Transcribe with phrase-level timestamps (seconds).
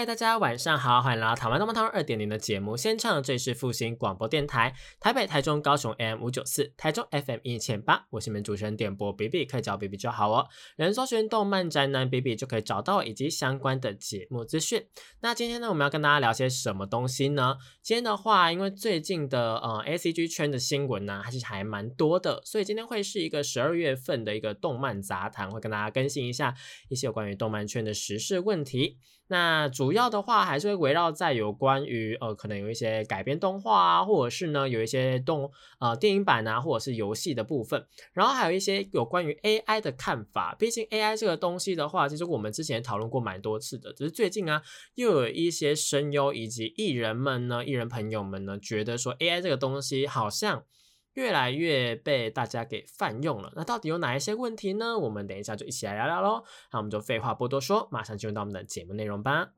[0.00, 10.48] 嗨，大家晚上好，欢迎来到台湾动漫通二点零的节目现场，这里是复兴广播电台，台北、台中、高雄 AM 五九四，台中 FM 一千八，我是你们主持人点播 B B，可以叫 B B 就好哦。
[10.76, 14.86] 人搜寻动漫宅男 B B 就可以找到以及相关的节目资讯。
[15.20, 17.58] 那今天呢，我们要跟大家聊些什么东西呢？
[17.82, 26.54] 今天的话，因为最近的呃 A C G 圈的新闻呢，还是还蛮多的，所以今天会是一个十二月份的一个动漫杂谈，会跟大家更新一下
[26.88, 28.96] 一些有关于动漫圈的时事问题。
[29.32, 35.48] 那主要的话还是会围绕在有关于呃，可能有一些改编动画啊，或者是呢有一些动
[35.78, 40.56] 呃电影版啊，或者是游戏的部分，然后还有一些有关于 AI 的看法。
[40.58, 44.60] 毕竟 AI 这个东西的话，其实我们之前讨论过蛮多次的，只是最近啊，
[44.96, 50.64] 又有一些声优以及艺人们呢，艺人朋友们呢，觉得说 AI 这个东西好像。
[51.14, 54.96] 越来越被大家给泛用了，那到底有哪一些问题呢？
[54.98, 56.44] 我们等一下就一起来聊聊喽。
[56.72, 59.48] 那我们就废话不多说，马上进入到我们的节目内容吧。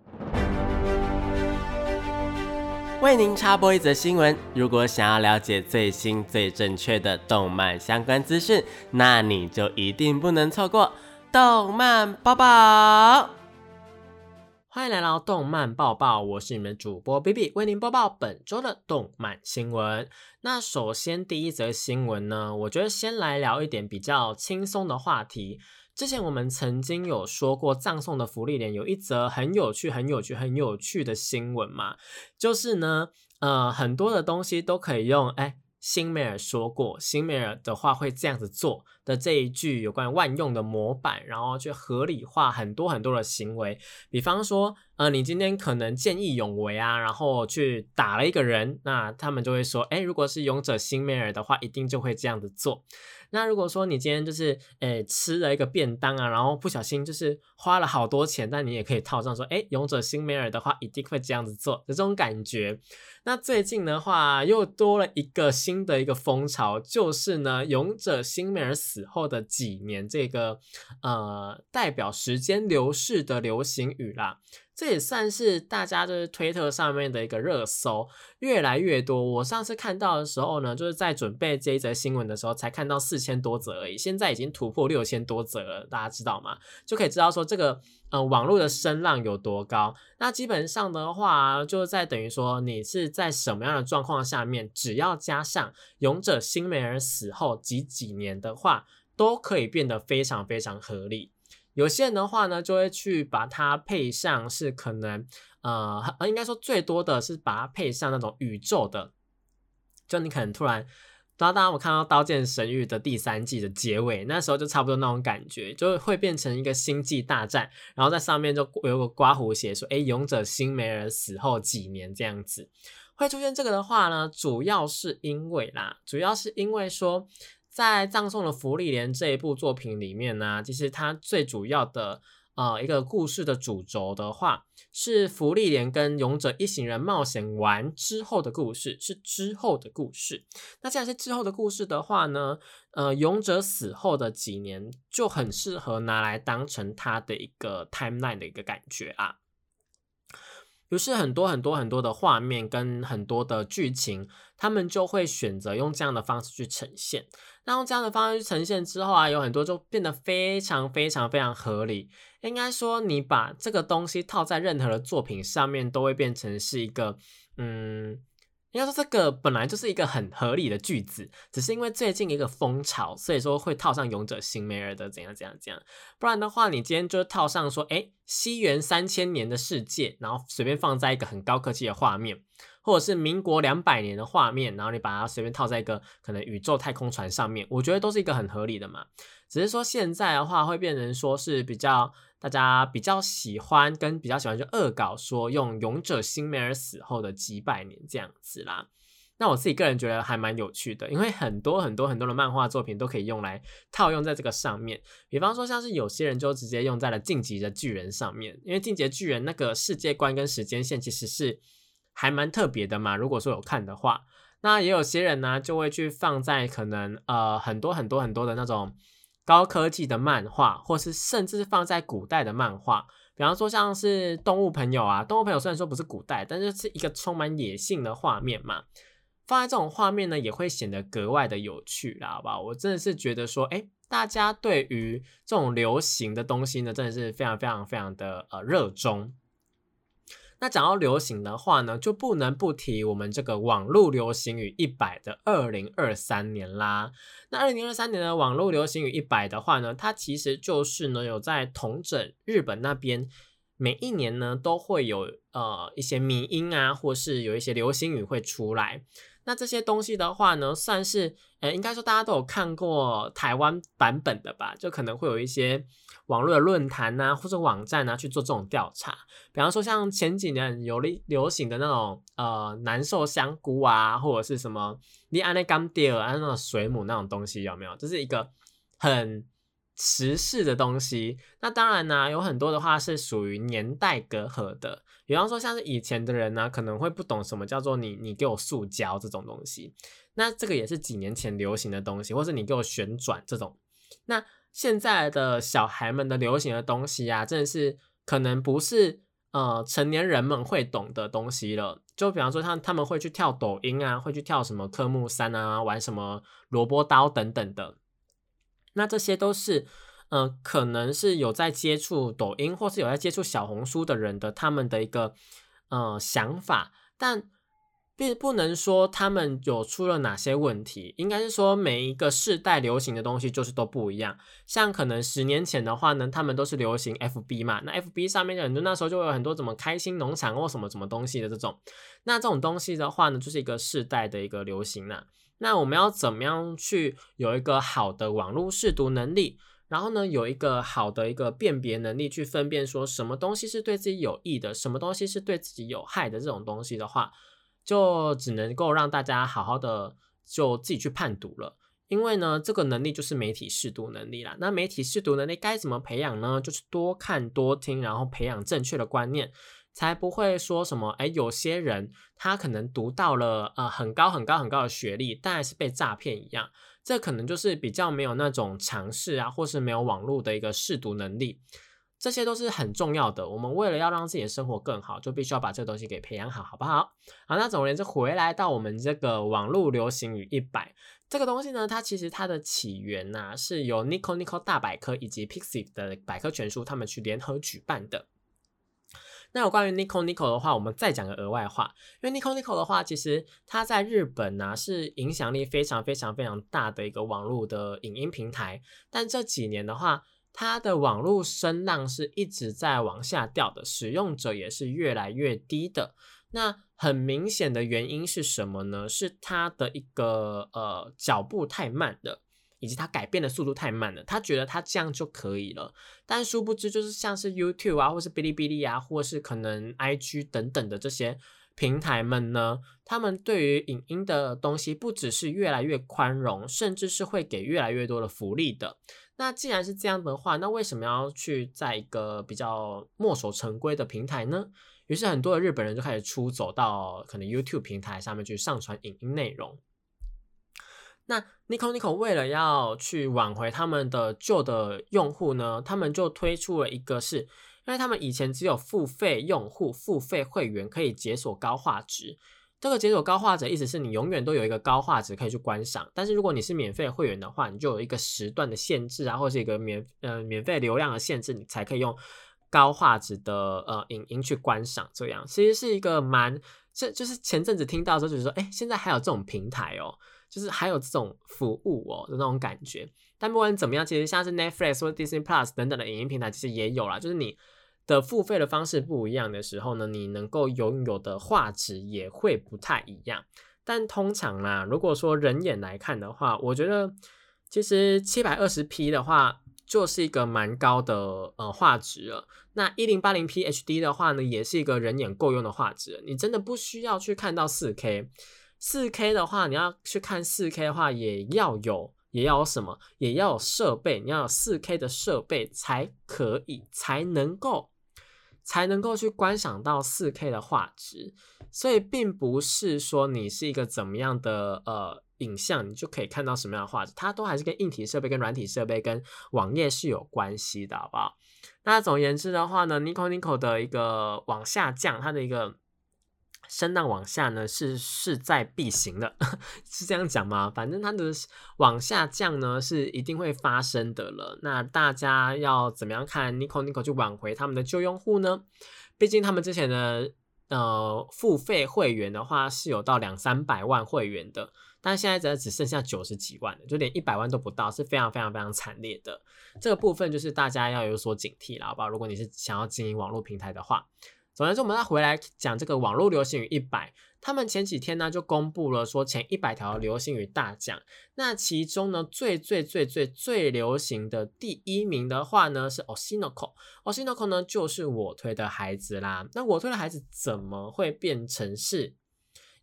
[3.03, 10.93] 为您插播一则新闻：如果想要了解最新最正确的动漫相关资讯，那你就一定不能错过
[11.33, 13.42] 动漫宝宝。
[14.75, 20.09] 欢迎来到动漫报报，我是你们主播 B B，为您播报本周的动漫新闻。
[20.41, 25.59] 那首先第一则新闻呢，我觉得先来聊一点比较轻松的话题。
[25.95, 31.97] 之前我们曾经有说过，葬送的福利连有一则很有趣、很有趣、很有趣的新闻嘛，
[32.39, 33.09] 就是呢，
[33.41, 35.57] 呃，很多的东西都可以用，哎。
[35.83, 43.77] 辛美尔说过，辛美尔的话会这样子做的这一句有关万用的模板，然后去合理化很多很多的行为，
[44.09, 52.85] 比方说，呃，你今天可能见义勇为啊，然后去打了一个人，那他们就会说，哎，如果是勇者辛美尔的话，一定就会这样子做。
[53.33, 62.79] 那如果说你今天就是诶吃了一个便当啊，然后不小心就是花了好多钱，但你也可以套上说，诶勇者辛梅尔的话一定会这样子做的这种感觉。
[63.25, 70.59] 那最近的话又多了一个新的一个风潮，就是呢勇者辛梅尔死后的几年这个
[71.03, 74.39] 呃代表时间流逝的流行语啦。
[74.75, 79.23] 这也算是大家就是推特上面的一个热搜，越来越多。
[79.23, 85.87] 我上次看到的时候呢，就是在准备这一则新闻的时候，才看到四千多则而已，现在已经突破六千多则了。
[85.91, 86.57] 大家知道吗？
[86.87, 87.81] 就可以知道说这个
[88.11, 89.95] 呃网络的声浪有多高。
[90.19, 101.31] 那基本上的话，就在等于说你是在什么样的状况下面，只要加上勇者辛梅尔死后几几年的话，都可以变得非常非常合理。
[101.75, 105.27] 有些人的话呢，就会去把它配上，是可能
[105.63, 109.13] 呃，应该说最多的是把它配上那种宇宙的，
[110.07, 110.87] 就你可能突然，
[111.37, 122.69] 当当我看到《刀剑神域》的第三季的结尾，那时候就差不多那种感觉，就会变成一个星际大战，然后在上面就有个刮胡写说，哎，勇者辛梅尔死后几年这样子，
[123.15, 127.27] 会出现这个的话呢，主要是因为啦，主要是因为说。
[127.73, 132.21] 在葬送的福利莲这一部作品里面呢，其实它最主要的
[132.55, 140.45] 呃一个故事的主轴的话，是福利莲跟勇者一行人冒险完之后的故事，是之后的故事。
[140.83, 142.59] 那既然是之后的故事的话呢，
[142.91, 149.37] 呃，勇者死后的几年就很适合拿来当成他的一个 timeline 的一个感觉啊。
[150.93, 157.25] 于是很多很多很多的画面跟很多的剧情，他们就会选择用这样的方式去呈现。
[157.65, 162.11] 那用这样的方式去呈现之后啊，有很多就变得非常非常非常合理。
[162.43, 167.17] 应该说，你把这个东西套在任何的作品上面，都会变成是一个
[167.57, 168.21] 嗯。
[168.73, 175.83] 应该说这个本来就是一个很合理的句子，只是因为最近一个风潮，所以说会套上勇者辛梅尔的怎样怎样怎样。
[176.19, 182.43] 不然的话，你今天就套上说，哎，西元三千年的世界，然后随便放在一个很高科技的画面，
[182.81, 189.05] 或者是民国两百年的画面，然后你把它随便套在一个可能宇宙太空船上面，我觉得都是一个很合理的嘛。
[189.49, 192.13] 只是说现在的话，会变成说是比较。
[192.43, 198.89] 大家比较喜欢跟比较喜欢就恶搞说用勇者辛梅尔死后的几百年这样子啦，
[199.39, 203.63] 那我自己个人觉得还蛮有趣的，因为很多很多很多的漫画作品都可以用来
[203.93, 211.61] 套用在这个上面，比方说像是有些人就直接用在了晋级的巨人上面，因为晋级的巨人那个世界观跟时间线其实是
[212.13, 213.15] 还蛮特别的嘛。
[213.17, 214.23] 如果说有看的话，
[214.63, 218.95] 那也有些人呢就会去放在可能呃很多很多很多的那种
[219.45, 228.85] 高科技的漫画，或是甚至是放在古代的漫画，比方说像是动物朋友啊，动物朋友虽然说不是古代，但是是一个充满野性的画面嘛。
[229.45, 232.63] 放在这种画面呢，也会显得格外的有趣啦，好不好？
[232.63, 239.35] 我真的是觉得说，哎，大家对于这种流行的东西呢，真的是非常非常非常的呃热衷。
[240.63, 247.11] 那讲到流行的话呢，就不能不提我们这个网络流行语一百的二零二三年啦。
[247.51, 253.27] 那二零二三年的网络流行语一百的话呢，它其实就是呢有在统整日本那边，
[253.77, 259.03] 每一年呢都会有呃一些迷音啊，或是有一些流行语会出来。
[259.45, 264.75] 那这些东西的话呢，算是呃，应该说大家都有看过台湾版本的吧？
[264.79, 265.85] 就可能会有一些
[266.27, 269.13] 网络的论坛呐，或者网站呐去做这种调查。
[269.53, 274.99] 比方说像前几年有流流行的那种呃难受香菇啊，或者是什么
[275.31, 277.97] 你安那甘迪尔啊那种水母那种东西有没有？
[277.97, 278.51] 这是一个
[278.99, 279.45] 很
[279.97, 281.37] 时事的东西。
[281.61, 285.03] 那当然呢，有很多的话是属于年代隔阂的。
[285.33, 289.95] 比方说，像是以前的人呢，可能会不懂什么叫做你你给我塑胶这种东西，
[290.35, 293.79] 那这个也是几年前流行的东西，或是你给我旋转这种。
[294.27, 302.03] 那现在的小孩们的流行的东西啊，真的是可能不是呃成年人们会懂的东西了。
[302.15, 307.97] 就比方说，他他们会去跳抖音啊，会去跳什么科目三啊，玩什么萝卜刀等等的。
[308.93, 309.87] 那这些都是。
[310.35, 315.35] 嗯，可能是有在接触抖音，或是有在接触小红书的人的他们的一个
[315.91, 317.51] 呃想法，但
[318.17, 324.39] 并不能说他们有出了哪些问题，应该是说每一个世代流行的东西就是都不一样。
[324.67, 331.79] 像可能十年前的话呢，他们都是流行 FB 嘛，那 FB 上面的很多那时候就会有很多怎么开心农场或什么什么东西的这种，
[332.25, 335.27] 那这种东西的话呢，就是一个世代的一个流行啦。
[335.59, 339.59] 那我们要怎么样去有一个好的网络视读能力？
[339.93, 347.31] 然后呢，有一个好的一个辨别能力，去分辨说什么东西是对自己有益的，什么东西是对自己有害的这种东西的话，
[347.85, 351.77] 就只能够让大家好好的就自己去判读了。
[352.09, 354.57] 因为呢，这个能力就是媒体试读能力啦。
[354.59, 356.59] 那媒体试读能力该怎么培养呢？
[356.59, 359.53] 就是多看多听，然后培养正确的观念，
[359.93, 366.69] 才不会说什么哎，有些人他可能读到了呃很高很高很高的学历，但还是被诈骗一样。
[367.05, 371.61] 这可能就是比较没有那种尝试啊，或是没有网络的一个试读能力，
[372.17, 373.49] 这些都是很重要的。
[373.49, 377.13] 我们为了要让自己的生活更好，就必须要把这个东西给培养好，好不好？
[377.49, 380.95] 好，那总而言之，回来到我们这个网络流行语一百
[381.29, 388.29] 这个东西呢，它其实它的起源呢，是由 Nico Nico 大百科以及 Pixiv 的百科全书他们去联合举办的。
[389.53, 391.95] 那有关于 Nico Nico 的话，我们再讲个额外话。
[392.23, 398.81] 因为 Nico Nico 的话，其实它在日本呢是影响力非常非常非常大的一个网络的影音平台。
[399.11, 406.15] 但这几年的话，它的网络声浪是一直在往下掉的，使用者也是越来越低的。
[406.53, 409.09] 那很明显的原因是什么呢？
[409.09, 412.43] 是它的一个呃脚步太慢了。
[412.83, 415.95] 以及它改变的速度太慢了，他觉得他这样就可以了，
[416.27, 421.39] 但殊不知就是像是 YouTube 啊，或是哔哩哔哩啊，或是可能 IG 等等的这些
[421.77, 428.99] 平台们呢，他们对于影音的东西不只是越来越宽容，甚至是会给越来越多的福利的。
[429.37, 434.67] 那既然是这样的话，那为什么要去在一个比较墨守成规的平台呢？
[435.07, 439.79] 于是很多的日本人就开始出走到可能 YouTube 平台上面去上传影音内容。
[441.33, 441.41] 那
[441.75, 447.39] Nico Nico 为了要去挽回他们的旧的用户呢，他们就推出了一个，是
[447.87, 452.39] 因为他们以前只有付费用户、付费会员可以解锁高画质。
[452.79, 456.07] 这个解锁高画质意思是你永远都有一个高画质可以去观赏。
[456.13, 462.15] 但是如果你是免费会员的话，你就有一个时段的限制啊，或是一个免呃免费流量的限制，你才可以用
[462.69, 463.55] 高画质的
[463.87, 465.09] 呃影音去观赏。
[465.15, 466.61] 这样其实是一个蛮，
[466.93, 470.19] 这就是前阵子听到的时候就是说，哎，现在还有这种平台哦。
[470.53, 477.19] 就是还有这种服务哦的那种感觉，但不管怎么样，其实像是 Netflix 或 Disney Plus 等等的影音平台，其实也有啦。
[477.19, 477.57] 就是你
[478.07, 483.43] 的付费的方式不一样的时候呢，你能够拥有的画质也会不太一样。
[483.83, 487.15] 但通常啦，如果说人眼来看的话，我觉得
[487.71, 492.47] 其实七百二十 P 的话就是一个蛮高的呃画质了。
[492.75, 496.23] 那一零八零 P HD 的话呢，也是一个人眼够用的画质。
[496.27, 498.29] 你真的不需要去看到四 K。
[498.85, 507.91] 四 K 的话，你要去看四 K 的话，也要有，也要有什么，也要有设备，你要有四 K 的设备才可以，才能够
[508.65, 511.33] 才能够去观赏到四 K 的画质，
[511.71, 519.23] 所以并不是说你是一个怎么样的呃影像，你就可以看到什么样的画质，它都还是跟硬体设备、跟软体设备、跟
[519.53, 521.37] 网页是有关系的，好不好？
[521.85, 525.77] 那总而言之的话呢，Nico Nico 的一个往下降，它的一个。
[526.75, 529.37] 声浪往下呢，是势在必行的，
[529.85, 530.73] 是这样讲吗？
[530.75, 531.31] 反正它的
[531.77, 534.59] 往下降呢，是一定会发生的了。
[534.63, 538.63] 那大家要怎么样看 Nico Nico 去挽回他们的旧用户呢？
[539.19, 540.33] 毕竟他们之前的
[540.69, 549.43] 呃付费会员的话是有到两三百万会员的，但现在则只剩下九十几万了，就连一百万都不到，是非常非常非常惨烈的。
[549.79, 552.09] 这个部分就是大家要有所警惕了，好不好？
[552.09, 554.07] 如果你是想要经营网络平台的话。
[554.55, 561.01] 总之，我们再回来讲这个网络流行语一百，他们前几天呢就公布了说前一百条流行语大奖，
[561.37, 569.49] 那其中呢最最最最最流行的第一名的话呢是 Osinoko，Osinoko 呢就是我推的孩子啦。
[569.55, 572.15] 那我推的孩子怎么会变成是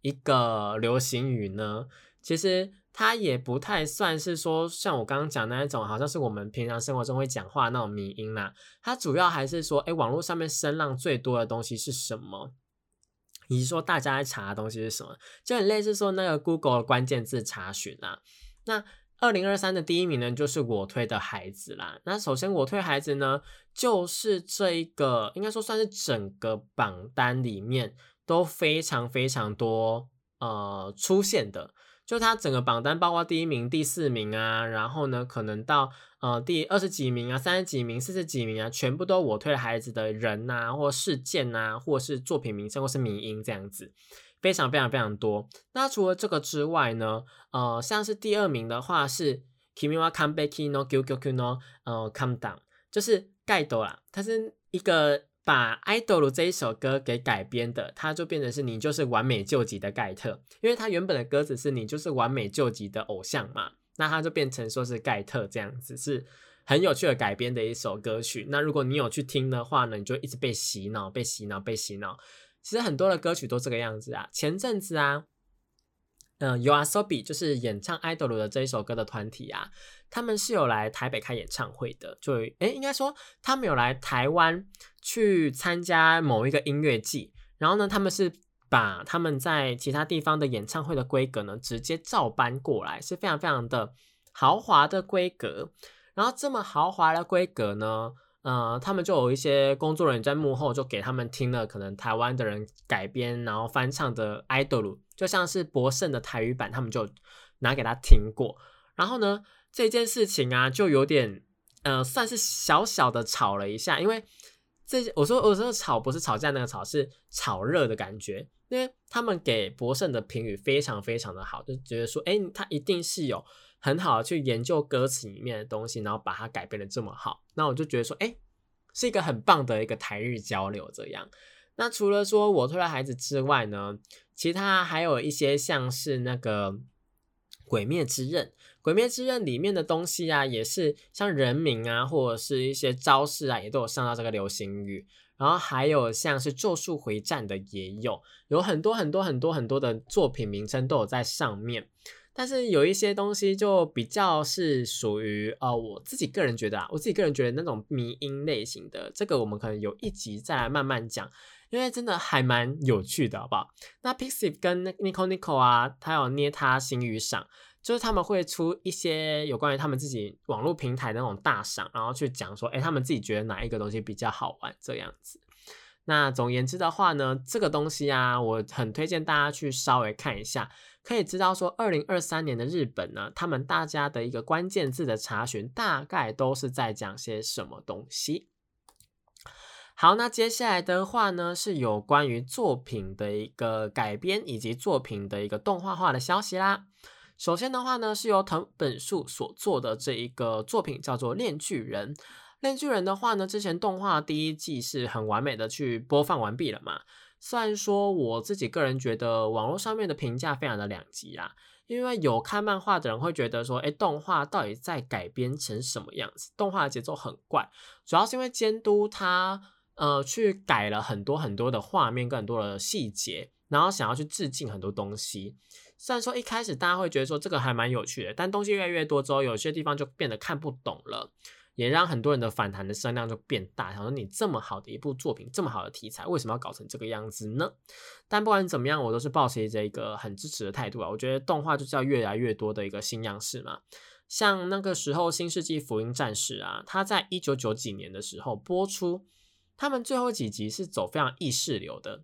[0.01, 1.87] 一个流行语呢？
[2.21, 2.73] 其实。
[2.99, 8.53] 它也不太算是说像我刚刚讲那一种，好像是我们平常生活中会讲话那种迷音啦。
[8.81, 12.51] 它主要还是说，哎，网络上面声浪最多的东西是什么？
[13.47, 15.15] 以及说大家在查的东西是什么？
[15.45, 18.19] 就很类似说那个 Google 关键字查询啦。
[18.65, 18.83] 那
[19.21, 22.01] 二零二三的第一名呢，就是我推的孩子啦。
[22.03, 23.39] 那首先我推孩子呢，
[23.73, 30.09] 就是这一个应该说算是整个榜单里面都非常非常多
[30.41, 31.73] 呃出现的。
[32.09, 43.93] 就它整个榜单，包括第一名、第四名啊，然后呢，可能到呃第二十几名啊、三十几名、四十几名啊，全部都我推了孩子的人呐，或事件呐，或是作品名称，或是名音这样子，
[44.41, 45.47] 非常非常非常多。
[45.73, 49.43] 那除了这个之外呢，呃，像是第二名的话是
[49.75, 52.57] Kimiwa Comeback no Gyugyu no 呃 Come Down，
[52.89, 55.28] 就是盖多啦，它是一个。
[55.49, 66.23] 把《idol》这一首歌给改编的，它就变成是你就是完美救急的盖特，因为它原本的歌词是你就是完美救急的偶像嘛，那它就变成说是盖特这样子，是
[66.65, 68.45] 很有趣的改编的一首歌曲。
[68.49, 72.19] 那如果你有去听的话呢，你就一直被洗脑，被洗脑，被洗脑。
[72.61, 74.29] 其实很多的歌曲都这个样子啊。
[74.31, 75.23] 前阵子啊，
[76.39, 79.69] 嗯，Yoasobi 就是演唱《idol》的这一首歌的团体啊。
[80.09, 84.65] 他们是有来台北开演唱会的，就诶应该说他们有来台湾
[85.01, 88.33] 去参加某一个音乐季，然后呢，他们是
[88.69, 93.93] 把他们在其他地方的演唱会的规格呢，直接照搬过来，是非常非常的
[94.31, 95.71] 豪华的规格。
[96.15, 107.07] 然后这么豪华的规格呢，呃，他们就有一些工作人员在幕后就给他们听了，可能台湾的人改编然后翻唱的 idol，就像是博胜的台语版，他们就
[107.59, 108.55] 拿给他听过，
[108.95, 109.43] 然后呢。
[109.71, 111.43] 这件事情啊，就有点，
[111.83, 114.25] 呃，算是小小的吵了一下，因为
[114.83, 123.45] 这我说我说吵不是吵架那个吵，是炒热的感觉，因为他们给博胜的评语非常非常的好，就觉得说，哎，他一定是有
[123.79, 128.35] 很好去研究歌词里面的东西，然后把它改编的这么好，那我就觉得说，哎，
[128.93, 131.29] 是一个很棒的一个台日交流这样。
[131.75, 133.97] 那除了说我推了孩子之外呢，
[134.35, 136.79] 其他还有一些像是那个
[137.63, 138.51] 鬼灭之刃。
[138.81, 145.05] 鬼灭之刃里面的东西啊，也是像人名啊，或者是一些招式啊，也都有上到这个流行语。
[145.37, 151.87] 然后还有像是咒术回战的也有，有很多很多很多很多的作品名称都有在上面。
[152.39, 161.29] 但是有一些东西就比较是属于呃，我自己个人觉得啊，我自己个人觉得那种迷音类型的，这个我们可能有一集再来慢慢讲，
[161.69, 163.67] 因为真的还蛮有趣的，好不好？
[164.03, 167.45] 那 Pixiv 跟 Nico Nico 啊，他有捏他心语赏。
[167.81, 175.41] 就是他们会出一些有关于他们自己网络平台的那种大赏，然后去讲说，哎，他们自己觉得哪一个东西比较好玩这样子。
[176.09, 180.67] 那总言之的话呢，这个东西啊，我很推荐大家去稍微看一下，
[181.03, 188.47] 可以知道说，二零二三年的日本呢，他们大家的一个关键字的查询大概都是在讲些什么东西。
[189.93, 196.85] 好，那接下来的话呢，是有关于作品的一个改编以及作品的一个动画化的消息啦。
[197.37, 202.15] 首先的话呢，是由藤本树所做的这一个作品叫做《链锯人》。
[202.59, 207.01] 《链锯人》的话呢，之前动画第一季是很完美的去播放完毕了嘛。
[207.39, 211.55] 虽然说我自己个人觉得网络上面的评价非常的两极啦，
[211.87, 216.51] 因为有看漫画的人会觉得说，哎，动画到底在改编成什么样子？
[216.57, 217.69] 动画的节奏很怪，
[218.05, 219.61] 主要是因为监督他
[219.95, 225.55] 呃去改了很多很多的画面跟很多的细节，然后想要去致敬很多东西。
[225.97, 231.31] 虽然说一开始大家会觉得说这个还蛮有趣的，但东西越来越多之后，有些地方就变得看不懂了。
[231.79, 233.93] 也让很多人的反弹的声量就变大。
[233.93, 237.71] 想说你这么好的一部作品，这么好的题材，为什么要搞成这个样子呢？
[238.27, 241.09] 但不管怎么样，我都是抱持着一个很支持的态度啊。
[241.09, 243.79] 我觉得动画就是要越来越多的一个新样式嘛。
[244.27, 249.25] 像那个时候《新世纪福音战士》啊，它在一九九几年的时候播出，
[249.77, 252.23] 他们最后几集是走非常意识流的。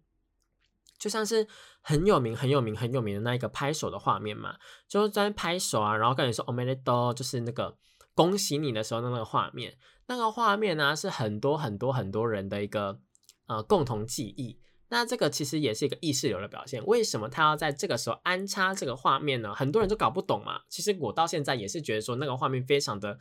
[1.00, 1.48] 就像是
[1.82, 4.58] 很有名、很有名、很有名的那一个拍手的画面嘛，
[4.88, 7.78] 就是在拍手啊，然后跟你说 “o m e d e 就是那个
[8.16, 9.78] 恭喜你的时候的那个画面。
[10.08, 13.00] 那个画面呢，是很多很多很多人的一个
[13.46, 14.60] 呃共同记忆。
[14.90, 16.84] 那这个其实也是一个意识流的表现。
[16.86, 19.54] 为什么他要在这个时候安插这个画面呢？
[19.54, 20.62] 很多人都搞不懂嘛。
[20.70, 23.20] 其实我到现在也是觉得说那个画面非常的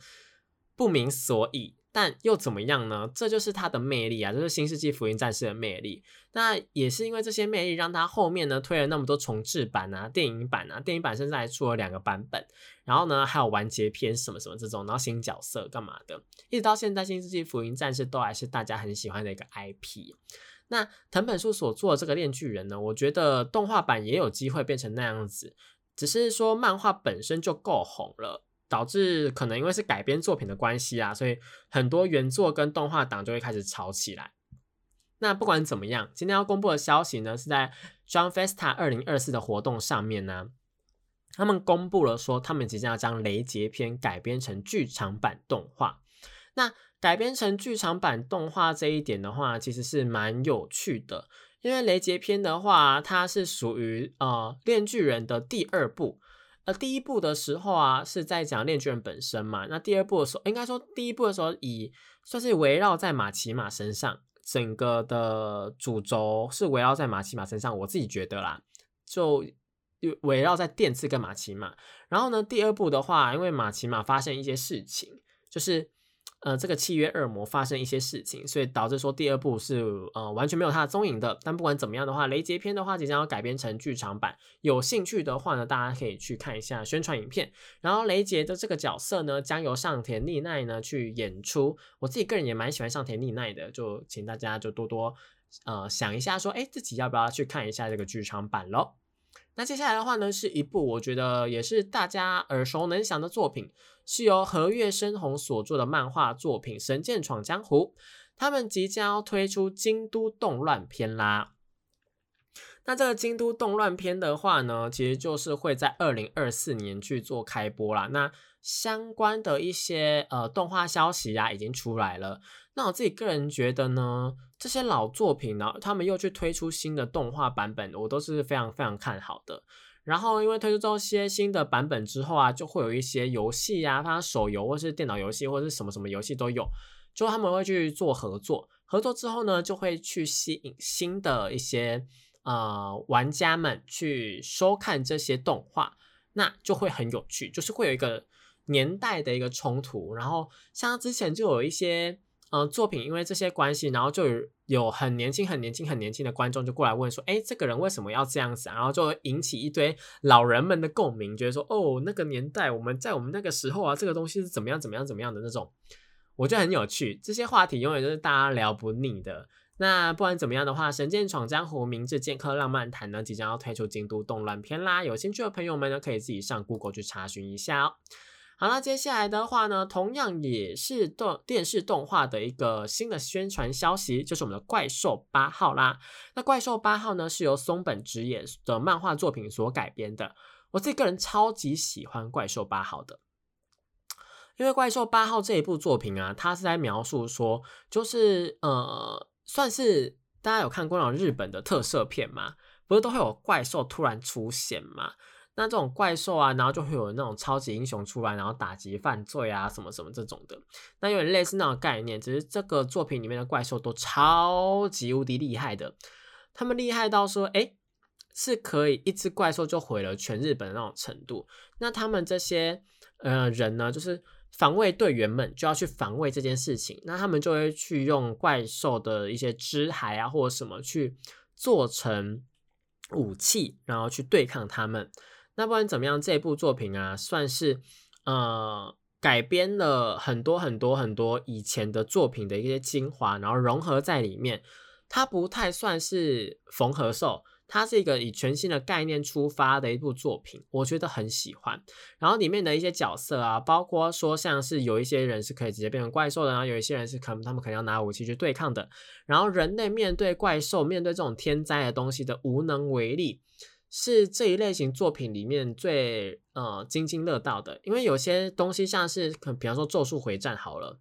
[0.75, 1.75] 不明所以。
[1.95, 3.09] 但又怎么样呢？
[3.15, 4.33] 这就是它的魅力啊！
[4.33, 6.03] 就是《新世纪福音战士》的魅力。
[6.33, 10.81] 那也是因为这些魅力，让它后面呢推了那么多重制版啊、电影版啊。
[10.81, 12.45] 电影版甚至还出了两个版本。
[12.83, 20.13] 然后呢，还有完结篇什么什么这种，然后新角色干嘛的，一直到现在，《新世纪福音战士》都还是大家很喜欢的一个 IP。
[20.67, 25.55] 那藤本树所做的这个《链锯人》呢，我觉得动画版也有机会变成那样子，
[25.95, 28.44] 只是说漫画本身就够红了。
[28.67, 31.37] 导致可能因为是改编作品的关系啊，所以
[31.69, 34.31] 很多原作跟动画党就会开始吵起来。
[35.19, 37.71] 那不管怎么样，今天要公布的消息呢，是在
[38.07, 40.49] John Festa 二零二四的活动上面呢，
[41.33, 46.01] 他们公布了说，他们即将要将雷杰篇改编成剧场版动画。
[46.55, 51.27] 那改编成剧场版动画这一点的话，其实是蛮有趣的，
[51.61, 56.19] 因为雷杰篇的话，它是属于呃炼巨人的第二部。
[56.65, 59.67] 呃，第一部的时候啊，是在讲炼巨人本身嘛。
[59.67, 61.91] 那第二部的时候，应该说第一部的时候，以
[62.25, 67.77] 算是围绕在马奇马身上，整个的主轴是围绕在马奇马身上。
[67.79, 68.61] 我自己觉得啦，
[69.05, 69.45] 就
[70.21, 71.75] 围绕在电次跟马奇马。
[72.09, 75.09] 然后呢，第二部的话，因为马奇马发生一些事情，
[75.49, 75.94] 就是。
[76.45, 79.83] 呃，这个契约恶魔发生一些事情，所以导致说第二部是
[80.13, 81.35] 呃完全没有它的踪影的。
[81.41, 87.51] 但不管怎么样的话，雷杰篇的话即将要改编成剧场版，有兴趣的话呢，大家可以去看一下宣传影片。
[87.81, 91.75] 然后雷杰的这个角色呢，将由上田丽奈呢去演出。
[91.97, 95.15] 我自己个人也蛮喜欢上田丽奈的，就请大家就多多
[95.65, 98.91] 呃想一下，说哎自己要不要去看一下这个剧场版喽。
[99.57, 103.71] 那接下来的话呢，是一部我觉得也是大家耳熟能详的作品，
[104.05, 107.95] 是由和月生红所做的漫画作品《神剑闯江湖》，
[108.35, 111.53] 他们即将要推出京都动乱篇啦。
[112.87, 118.07] 那这个京都动乱篇的话呢，其实就是会在二零二四年去做开播啦。
[118.11, 122.41] 那相关的一些呃动画消息啊，已经出来了。
[122.75, 129.63] 那我自己个人觉得呢，这些老作品呢，他们又去推出新的动画版本，我都是非常非常看好的。
[130.05, 136.65] 然后因为推出这些新的版本之后啊，就会有一些游戏呀，它手游或是电脑游戏或者是什么什么游戏都有，
[137.13, 142.05] 就他们会去做合作，合作之后呢，就会去吸引新的一些
[142.43, 145.97] 呃玩家们去收看这些动画，
[146.33, 148.25] 那就会很有趣，就是会有一个
[148.67, 150.13] 年代的一个冲突。
[150.13, 152.21] 然后像之前就有一些。
[152.51, 165.71] 嗯，作品因为这些关系，然后就有有很年轻、很年轻、很年轻的观众就过来问说：“哎，这个人为什么要这样子？”然后就引起一堆老人们的共鸣，觉得说：“哦，那个年代我们在我们那个时候啊，这个东西是怎么样、怎么样、怎么样的那种。”
[166.37, 169.47] 我觉得很有趣，这些话题永远都是大家聊不腻的。
[169.77, 175.03] 那不管怎么样的话，《神剑闯江湖》《明治剑客浪漫谈》呢，即将要推出京都动乱篇啦。
[175.03, 177.93] 有兴趣的朋友们呢，可以自己上 Google 去查询一下哦。
[178.57, 185.99] 好了，接下来的话呢，同样也是动电视动画的一个新的宣传消息，就是我们的《怪兽八号》啦。
[186.35, 190.33] 那《怪兽八号》呢，是由松本直也的漫画作品所改编的。
[190.71, 193.19] 我自己个人超级喜欢《怪兽八号》的，
[194.55, 202.55] 因为《怪兽八号》这一部作品啊，它是在描述说，就是呃，算是大家有看过那种日本的特色片嘛，
[202.87, 205.13] 不是都会有怪兽突然出现嘛？
[205.57, 210.61] 那这种怪兽啊，然后就会有那种超级英雄出来，然后打击犯罪啊，什么什么这种的，
[210.99, 212.19] 那有点类似那种概念。
[212.19, 215.95] 只是这个作品里面的怪兽都超级无敌厉害的，
[216.53, 217.73] 他们厉害到说，哎，
[218.33, 221.47] 是可以一只怪兽就毁了全日本的那种程度。
[221.79, 222.83] 那他们这些
[223.19, 231.15] 呃人呢，就是防卫队员们就要去防卫这件事情，那他们就会去用怪兽的一些肢骸啊，或者什么去
[231.55, 232.43] 做成
[233.11, 235.09] 武器，然后去对抗他们。
[235.55, 237.79] 那不管怎么样，这部作品啊，算是
[238.25, 244.61] 呃改编了很多很多很多以前的作品的一些精华，然后融合在里面。
[245.07, 251.79] 它不太算是缝合兽，它是一个以全新的概念出发的一部作品，我觉得很喜欢。
[252.17, 258.89] 然后里面的一些角色啊，包括说像是有一些人是可以直接变成怪兽的，然后有一些人是可能他们可能要拿武器去对抗的。
[259.27, 263.41] 然后人类面对怪兽、面对这种天灾的东西的无能为力。
[263.97, 270.99] 是这一类型作品里面最呃津津乐道的，因为有些东西像是可，比方说《咒术回战》好了，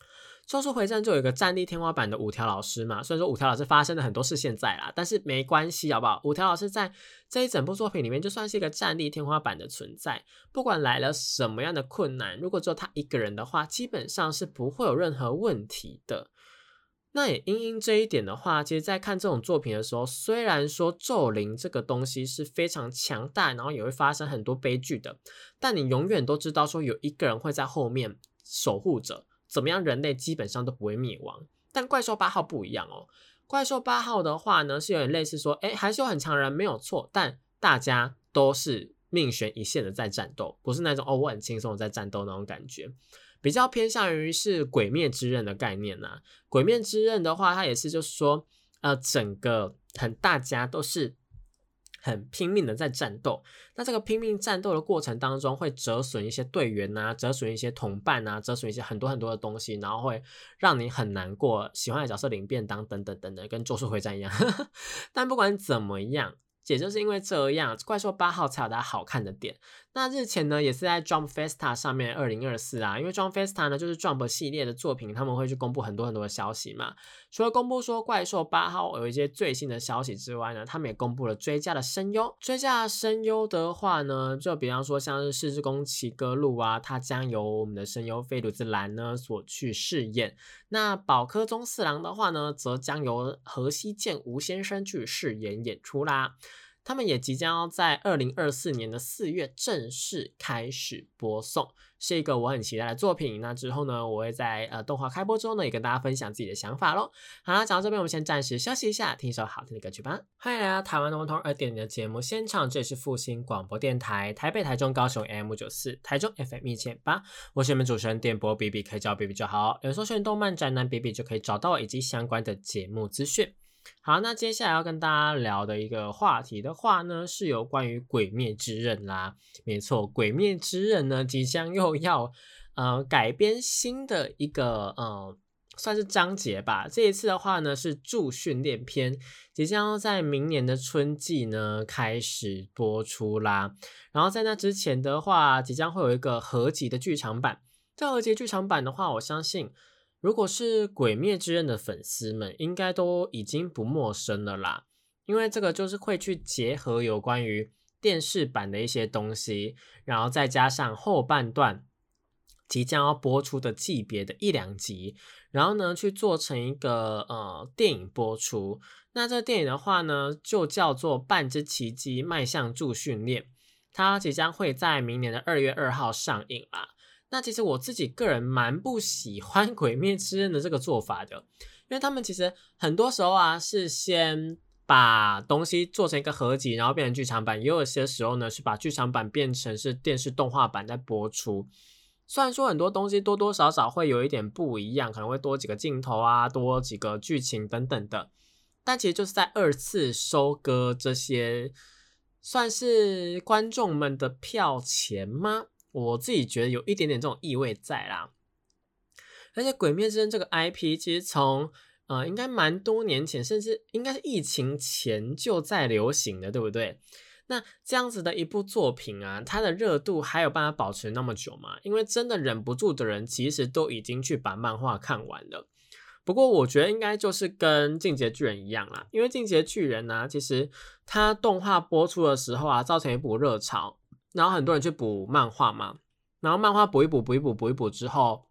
[0.46, 3.02] 《咒术回战》就有一个战力天花板的五条老师嘛。
[3.02, 6.20] 虽然说五条老师发生了很多事现在啦，但是没关系，好不好？
[6.22, 6.92] 五条老师在
[7.28, 16.30] 这一整部作品里面就算是一个战力天花板的存在，不管来了什么样的困难，如果只有他一个人的话，基本上是不会有任何问题的。
[17.18, 25.18] 那也因因这一点的话，其实，在看这种作品的时候，虽然说咒灵这个东西是非常强大，然后也会发生很多悲剧的，
[25.58, 31.44] 但你永远都知道说有一个人会在后面守护着，怎么样，人类基本上都不会灭亡。
[31.72, 33.08] 但怪兽八号不一样哦，
[33.48, 42.92] 怪兽八号的话呢，是有点类似说，哎，还是有很强人没有错，但大家都是命悬一线的在战斗，不是那种哦我很轻松的在战斗那种感觉。
[43.40, 46.20] 比较偏向于是鬼灭之刃的概念呐。
[46.48, 48.46] 鬼灭之刃的话，它也是就是说，
[48.80, 51.14] 呃，整个很大家都是
[52.00, 53.42] 很拼命的在战斗。
[53.76, 60.22] 那这个拼命战斗的过程当中，会折损一些队员呐，折损一些同伴呐，折损一些很多很多的东西，然后会
[60.58, 61.70] 让你很难过。
[61.74, 64.32] 喜欢的角色领便当等等等等，跟咒术回战一样。
[65.12, 66.34] 但不管怎么样。
[66.66, 69.56] 也就是因为这样，怪兽八号才有它好看的点。
[69.98, 76.94] 那日前呢，也是在 Jump Festa 上面，二零二四啊，因为 Jump Festa 呢就是 Jump 系列的作品，他们会去公布很多很多的消息嘛。
[77.32, 82.32] 除了公布说怪兽八号有一些最新的消息之外呢，他们也公布了追加的声优。
[82.38, 90.36] 追加声优的话呢，就比方说像是世之宫崎歌路啊，他将由我们的声优飞鲁兹兰呢所去饰演。
[90.68, 96.36] 那宝科宗四郎的话呢，则将由河西健吾先生去饰演演出啦。
[96.88, 103.42] 他们也即将要在二零二四年的四月正式开始播送，是一个我很期待的作品。
[103.42, 107.12] 那之后呢，我会在呃动画开播之后呢，也跟大家分享自己的想法喽。
[107.44, 110.18] 好啦，讲到这边，我们先暂时休息一下，听一首好听的歌曲吧。
[110.38, 117.22] 欢迎来到台湾的文通二点零的节目现场，这里是复兴广播电台台北、台中、高雄 M 九四，台中 FM 一千八，
[117.52, 119.78] 我是你们主持人电波 B B，可以叫 B B 就好。
[119.82, 123.52] 有搜寻动漫宅男 B B 就可以找到我以及相关的节目资讯。
[124.00, 129.34] 好，那接下来要跟大家聊的一个话题的话呢，是有关于《鬼灭之刃》啦。
[129.64, 132.32] 没错，《鬼灭之刃》呢即将又要
[132.74, 135.36] 呃改编新的一个呃
[135.76, 136.88] 算是章节吧。
[136.88, 139.18] 这一次的话呢是助训练篇，
[139.52, 143.74] 即将在明年的春季呢开始播出啦。
[144.12, 147.60] 然后在那之前的话，即将会有一个合集的剧场版。
[147.94, 149.70] 这合集剧场版的话，我相信。
[150.20, 154.86] 如果是《鬼灭之刃》的粉丝们，应该都已经不陌生了啦，
[155.26, 161.84] 因为这个就是会去结合有关于电视版的一些东西，然后再加上后半段
[162.68, 165.14] 即将要播出的季别的一两集，
[165.52, 168.80] 然后呢去做成一个呃电影播出。
[169.12, 173.42] 那这电影的话呢，就叫做《半只奇迹：迈向助训练》，
[173.92, 176.88] 它即将会在明年的二月二号上映啦。
[177.30, 181.36] 那其实我自己个人蛮不喜欢《鬼灭之刃》的这个做法的，
[181.88, 191.68] 因为他们其实很多时候啊是先把东西做成一个合集，然后变成剧场版；也有些时候呢是把剧场版变成是电视动画版在播出。
[192.26, 198.30] 虽然说很多东西多多少少会有一点不一样，可能会多几个镜头啊，多几个剧情等等的，
[198.84, 201.72] 但其实就是在二次收割这些
[202.40, 205.66] 算是观众们的票钱吗？
[205.98, 208.30] 我自己觉得有一点点这种意味在啦，
[209.54, 211.70] 而且《鬼灭之刃》这个 IP 其实从
[212.06, 216.98] 呃应该蛮多年前，甚至应该是疫情前就在流行的，对不对？
[217.50, 221.78] 那这样子的一部作品啊，它的热度还有办法保持那么久吗？
[221.82, 225.66] 因为真的忍不住的人，其实都已经去把漫画看完了。
[226.24, 230.70] 不过我觉得应该就是跟《进阶巨人》一样啦，因为《进阶巨人》呢，其实
[231.06, 233.97] 它动画播出的时候啊，造成一股热潮。
[234.32, 235.96] 然后很多人去补漫画嘛，
[236.40, 238.48] 然后漫画补一补补一补补一补之后，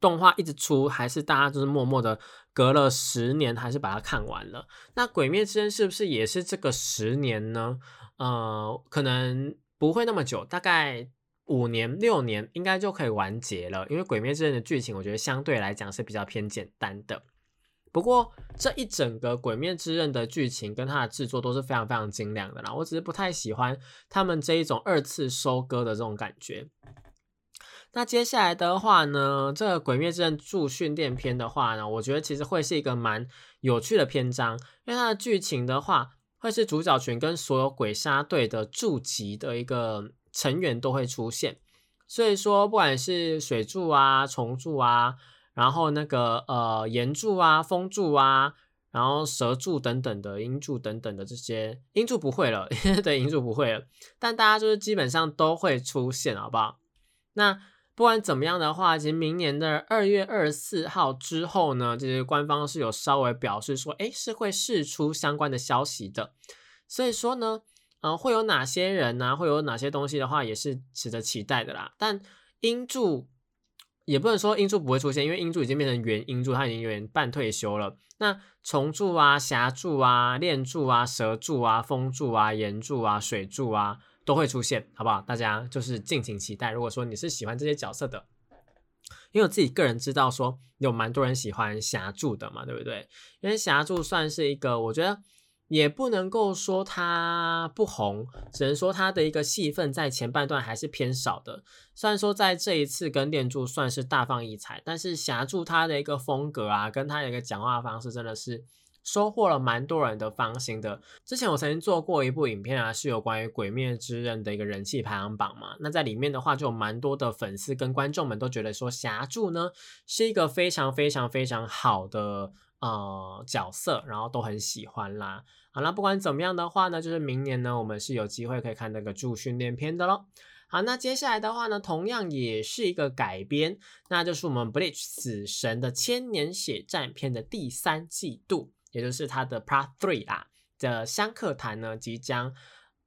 [0.00, 2.20] 动画一直出，还是大家就是默默的
[2.52, 4.68] 隔了十年还是把它看完了。
[4.94, 7.78] 那《鬼灭之刃》是不是也是这个十年呢？
[8.18, 11.08] 呃，可能不会那么久，大概
[11.46, 13.86] 五年六年应该就可以完结了。
[13.88, 17.22] 因为《鬼灭之刃》的剧情，我觉得相对来讲是比较偏简单的。
[17.96, 23.74] 不过这一整个《鬼灭之刃》的剧情跟它的制作都是非常非常精良的啦，我只是不太喜欢
[24.10, 26.68] 他们这一种二次收割的这种感觉。
[27.94, 33.26] 那接下来的话呢，这个《鬼灭之刃》助训练篇的话呢，我觉得其实会是一个蛮
[33.60, 41.56] 有趣的篇章，因为它的剧情的话，会是主角群跟所有鬼杀队的驻级的一个成员都会出现。
[42.06, 45.14] 所以说，不管是水柱啊、虫柱啊，
[45.56, 48.52] 然后那个呃岩柱啊、风柱啊，
[48.90, 52.68] 然后蛇柱等等的鹰柱等等的这些，鹰柱不会了，
[53.02, 53.86] 对，鹰柱不会了，
[54.18, 56.78] 但大家就是基本上都会出现，好不好？
[57.32, 57.58] 那
[57.94, 66.34] 不管怎么样的话，其实明年的二月二十四号之后呢，其实官方是有稍微表示说，哎，是会释出相关的消息的。
[66.86, 67.62] 所以说呢。
[68.02, 69.34] 呃，会有哪些人呢？
[69.34, 71.92] 会有哪些东西的话，也是值得期待的啦。
[71.98, 72.20] 但
[72.60, 73.26] 英柱
[74.06, 77.98] 也不能说音柱不会出现，因为音柱已经变成原音柱，他已经有点半退休了。
[78.18, 85.20] 那虫柱啊、霞柱啊、炼柱啊、蛇柱啊、风柱啊、岩柱啊、水柱啊，都会出现，好不好？
[85.20, 86.70] 大家就是敬请期待。
[86.70, 88.26] 如果说你是喜欢这些角色的，
[89.32, 93.06] 因为我自己个人知道说有蛮多人喜欢霞柱的嘛，对不对？
[93.40, 95.18] 因为霞柱算是一个，我觉得。
[95.68, 101.64] 也不能够说它不红，只能说它的一个戏份在前半段还是偏少的。
[101.94, 108.62] 虽然说在这一次跟电柱算是大放异彩，但是霞柱他的一个风格啊，跟他的一个讲话方式，真的是
[109.02, 111.00] 收获了蛮多人的芳心的。
[111.24, 115.76] 之前我曾经做过一部影片啊，是有关于《鬼灭之刃》的一个人气排行榜嘛。
[115.80, 119.70] 那在里面的话，就有蛮多的粉丝跟观众们都觉得说，霞柱呢
[120.06, 122.52] 是一个非常非常非常好的。
[122.80, 125.44] 呃，角色，然后都很喜欢啦。
[125.70, 130.26] 好了，不管怎么样的话呢，就是明年呢，我们是有机会可以看那个助训练片的咯。
[130.68, 142.52] 好，那接下来的话呢，同样也是一个改编，那就是我们《Bleach 死神的千年血战篇》的第三季度，也就是它的 Part Three 啦的香客谈呢，即将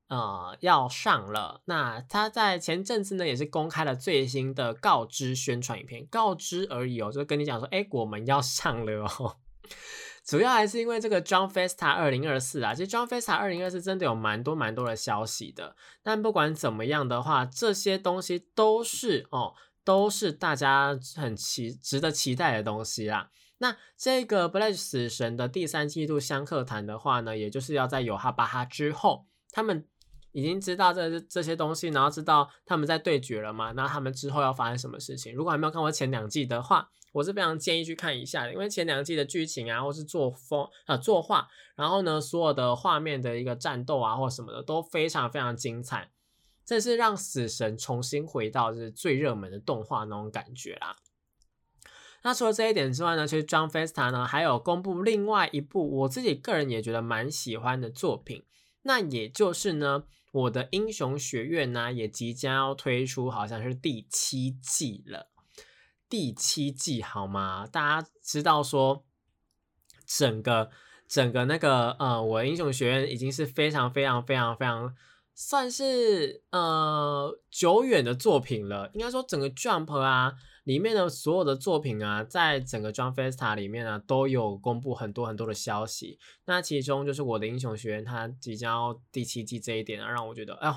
[0.07, 1.61] 呃要上了。
[1.65, 9.37] 那他在前阵子呢，也是公开了最新的告知宣传影片，告知而已哦，就跟你讲说，哎，我们要上了哦。
[10.25, 15.75] 主要还是因为这个 John Festa 二零二四啊，其实 John Festa 二零二四真的有蛮多蛮多的消息的。
[16.03, 19.53] 但不管怎么样的话，这些东西都是哦，
[19.83, 23.31] 都是大家很期值得期待的东西啦。
[23.57, 29.87] 那这个 Black 死神的第三季度相克谈的话呢，也就是要在有哈巴哈之后，他们
[30.31, 33.71] 已经知道这这些东西，然后知道他们在对决了嘛？
[33.71, 35.33] 那他们之后要发生什么事情？
[35.33, 46.11] 如果还没有看过前两季的话，我是非常建议去看一下的，因为前两季的剧情啊，或是作风啊、作画，然后呢，所有的画面的一个战斗啊，或什么的都非常非常精彩，
[46.63, 50.95] 这是让死神重新回到就是最热门的动画那种感觉啦。
[52.21, 58.43] 那除了这一点之外呢，其实 John Festa 呢还有公布另外一部我自己个人也觉得蛮喜欢的作品，
[58.83, 65.29] 那也就是呢，我的英雄学院呢也即将要推出，好像是第七季了。
[66.07, 67.67] 第七季好吗？
[67.67, 69.05] 大家知道说，
[70.05, 70.71] 整个
[71.07, 74.95] 整个那个呃，我英雄学院已经是非常非常非常非常
[75.35, 78.89] 算是呃久远的作品了。
[78.93, 80.33] 应该说，整个 Jump 啊
[80.69, 86.19] 里面的所有的作品啊，在整个 Jump Festa 里面呢，都有公布很多很多的消息。
[86.45, 90.75] 那其中就是我的英雄学院，它即将要第七季这一点啊，让我觉得，哎呦。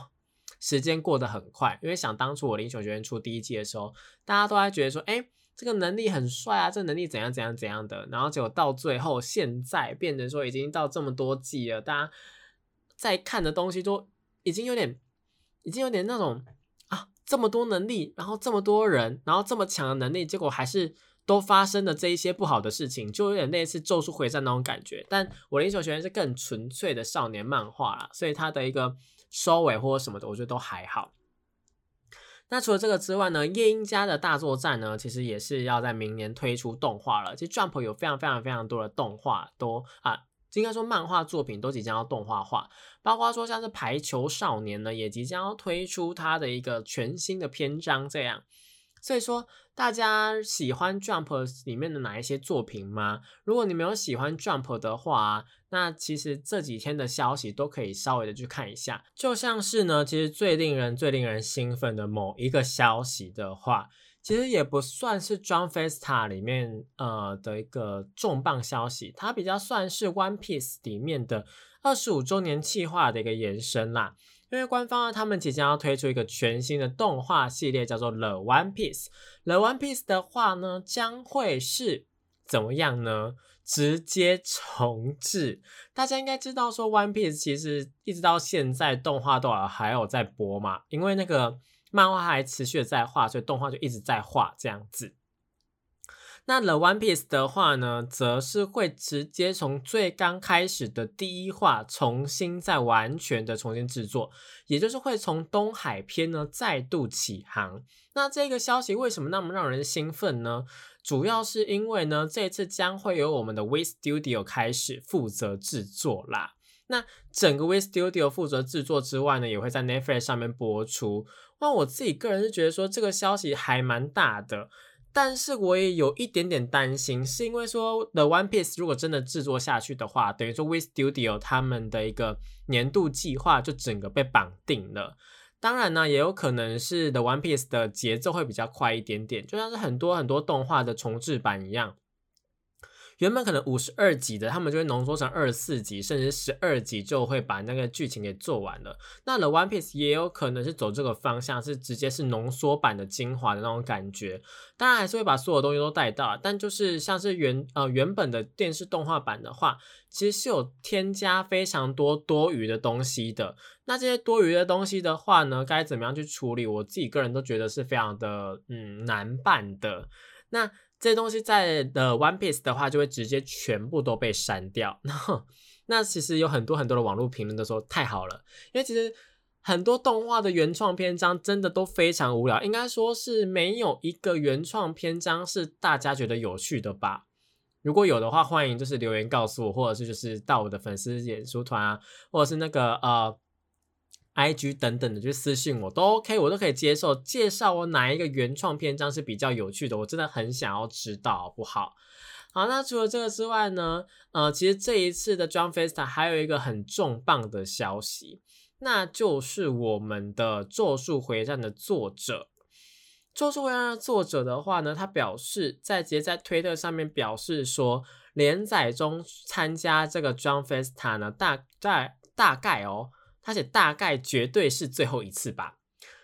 [0.60, 3.92] 时间过得很快，因为想当初我英雄学院出第一季的时候，
[4.24, 12.12] 大家都在觉得说，哎，这个能力很帅啊，这能力怎样怎样怎样的，然后结果到最后，现在变成说已经到这么多季了，大家
[12.94, 14.08] 在看的东西都
[14.44, 15.00] 已经有点，
[15.64, 16.44] 已经有点那种，
[17.32, 25.06] 这么多能力，然后这么多人，然后这么强的能力，结果还是都发生了这一些不好的事情，就有点类似咒术回战那种感觉。
[25.08, 28.96] 但我英雄学院是更纯粹的少年漫画啦，所以它的一个。
[29.34, 31.14] 收尾或者什么的，我觉得都还好。
[32.50, 37.34] 那除了这个之外呢，夜莺家的大作战呢，其实也是要在明年推出动画了。
[37.34, 40.18] 其实 Jump 有非常非常非常多的动画都啊，
[40.54, 42.68] 应该说漫画作品都即将要动画化，
[43.02, 48.42] 包括说像是排球少年呢，也即将要推出它的一个全新的篇章这样。
[49.00, 53.22] 所以说，大家喜欢 Jump 里面的哪一些作品吗？
[53.42, 59.02] 如果你没有喜欢 Jump 的话，那其实这几天的消息都可以稍微的去看一下。
[59.16, 63.88] 就像是呢，其实最令人最令人兴奋的某一个消息的话，
[64.22, 71.44] 其实也不算是 Jump Festa 里面呃的一个重磅消息，它比较算是 One Piece 里面的
[71.82, 74.14] 二十五周年计划的一个延伸啦。
[74.50, 79.04] 因为官方呢，他们即将要推出一个全新的动画系列，叫做《The One Piece》。
[79.44, 82.06] 《The One Piece》的话呢，将会是
[82.46, 83.34] 怎么样呢？
[83.64, 85.62] 直接重置。
[85.94, 91.58] 大家应该知道，说《One Piece》其实一直到现在动画都还有在播嘛，因为那个
[91.92, 95.14] 漫画还持续的在画，所以动画就一直在画这样子。
[96.46, 104.32] 那 The One Piece 的话呢，则是会直接从最刚开始的第一话重新再完全的重新制作，
[104.66, 107.84] 也就是会从东海篇呢再度起航。
[108.14, 110.64] 那这个消息为什么那么让人兴奋呢？
[111.04, 116.54] 主要是因为呢，这次将会由我们的 We Studio 开始负责制作啦。
[116.88, 121.24] 那整个 We Studio 负责制作之外呢，也会在 Netflix 上面播出。
[121.62, 124.68] 那我自己个人是觉得说这个消息还蛮大的。
[125.14, 135.16] 但是我也有一点点担心，是因为说 The One Piece 如果真的制作下去的话，等于说 We Studio 他们的一个年度计划就整个被绑定了。
[135.60, 141.94] 当然呢，也有可能是 The One Piece 的节奏会比较快一点点，就像是很多很多动画的重制版一样。
[143.18, 148.98] 原本可能五十二集的，他们就会浓缩成二十四集，甚至十二集就会把那个剧情给做完了。
[149.24, 154.40] 那 The One Piece 也有可能是走这个方向，是直接是浓缩版的精华的那种感觉。
[154.76, 163.54] 当然还是会把所有东西都带到，但就是像是原呃原本的电视动画版的话，其实是有添加非常多多余的东西的。
[163.84, 166.66] 那这些多余的东西的话呢，该怎么样去处理？
[166.66, 170.08] 我自己个人都觉得是非常的嗯难办的。
[170.50, 170.70] 那
[171.02, 175.00] 这些东西在的 One Piece 的话，就会直接全部都被删掉。
[175.02, 175.44] 那
[175.86, 179.12] 那其实有很多很多的网络评论都说太好了，因为其实
[179.62, 187.26] 很多动画的原创篇章真的都非常无聊，应该说是没有一个原创篇章是大家觉得有趣的吧？
[187.82, 191.98] 如果有的话，欢迎就是留言告诉我，或者是就是到我的粉丝演出团啊，
[192.30, 193.36] 或者是那个呃。
[194.34, 197.14] I G 等等的，就私信我都 OK，我都可以接受。
[197.14, 201.92] 介绍我哪一个原创篇章是比较有趣的，我真的很想要知道，好不好？
[202.54, 208.40] 好，那除了这个之外呢，呃，其实这一次的 John Festa 还有一个很重磅的消息，
[208.78, 212.48] 那就是我们的《咒术回战》的作者，
[213.34, 223.10] 《咒术回战》的作者的话呢，他表示在直接在推特上面表示说，连载中参加这个 John Festa 呢，大概大概哦。
[223.42, 225.78] 他写大概绝对是最后一次吧，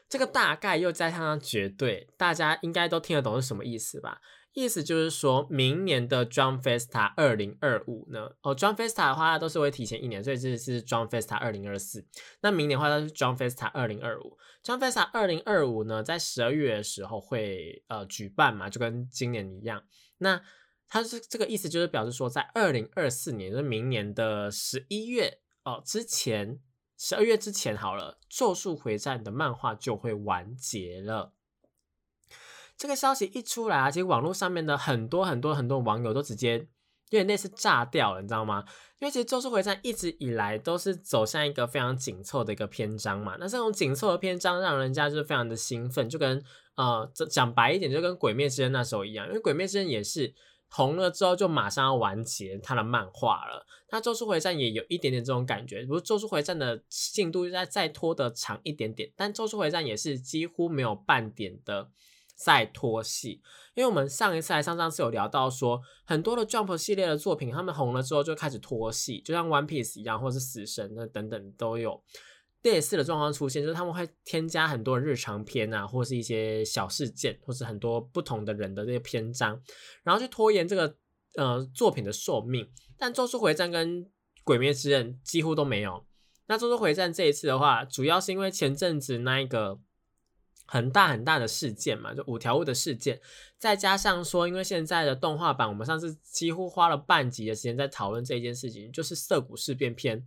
[0.08, 4.20] 这个大概又加上绝对，大家应该都听得懂是什么意思吧？
[4.54, 12.04] 意思就是说明年的 Drum Festa 二零二五呢，哦，Drum Festa 的话都是会提前一年，所以这是 Drum Festa 二零二四。
[12.40, 19.84] 那明年的话它是 Drum Festa 二零二五，Drum Festa 二零二五呢，在十二月的时候会呃举办嘛，就跟今年一样。
[20.16, 20.40] 那
[20.88, 26.58] 它是这个意思就是表示说，在二零二四年，就是明年的十一月哦之前。
[26.98, 31.32] 十二月之前好了，《咒术回战》的漫画就会完结了。
[32.76, 36.66] 这个消息一出来啊，其实网络上面的很多很多很多网友都直接有
[37.10, 38.64] 点类似炸掉了，你知道吗？
[38.98, 43.36] 因为其实《咒术回战》一直以来都是走向一个非常紧凑的一个篇章嘛。
[43.38, 46.42] 那这种紧凑的篇章让人家就是非常的兴奋，就跟
[46.74, 50.34] 呃讲白一点，就跟《鬼灭之刃》那时候一样，因为《鬼灭之刃》也是。
[50.70, 53.66] 红了之后就马上要完结他的漫画了。
[53.90, 61.90] 那《咒术回战》也有一点点这种感觉，不过《咒术回战》的进度再再拖得长一点点，但《咒术回战》也是几乎没有半点的
[62.36, 63.40] 再拖戏。
[63.74, 72.02] 因为我们上一次还、上上次有聊到说，很多的 Jump 系列的作品，他们红了之后就开始拖戏，就像 One Piece 一样，或是死神的等等都有。
[72.62, 79.60] 类似的状况出现，就是他们会添加很多日常篇啊，或是一些小事件，或是很多不同的人的这些篇章，
[80.02, 80.96] 然后去拖延这个
[81.36, 82.68] 呃作品的寿命。
[82.98, 84.04] 但《咒术回战》跟
[84.42, 86.04] 《鬼灭之刃》几乎都没有。
[86.46, 89.78] 那《咒术回战》这一次的话，主要是因为前阵子那一个
[90.66, 93.20] 很大很大的事件嘛，就五条悟的事件，
[93.56, 100.26] 再加上说，因为现在的动画版，我们上次几乎花了半集的时间在讨论这件事情，就是涩谷事变篇。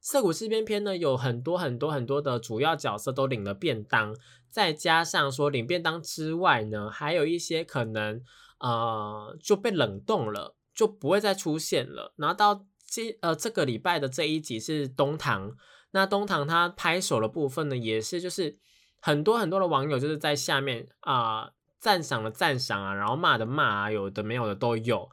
[0.00, 4.16] 涩谷事变篇呢，有很多很多很多的主要角色都领了便当，
[4.48, 8.22] 再加上说领便当之外呢，还有一些可能
[8.58, 12.14] 呃就被冷冻了，就不会再出现了。
[12.16, 15.54] 然后到这呃这个礼拜的这一集是东堂，
[15.90, 18.56] 那东堂他拍手的部分呢，也是就是
[19.00, 25.10] 很多很多的网友就是在下面啊赞赏的赞赏啊，然后骂的骂啊，有的没有的都有。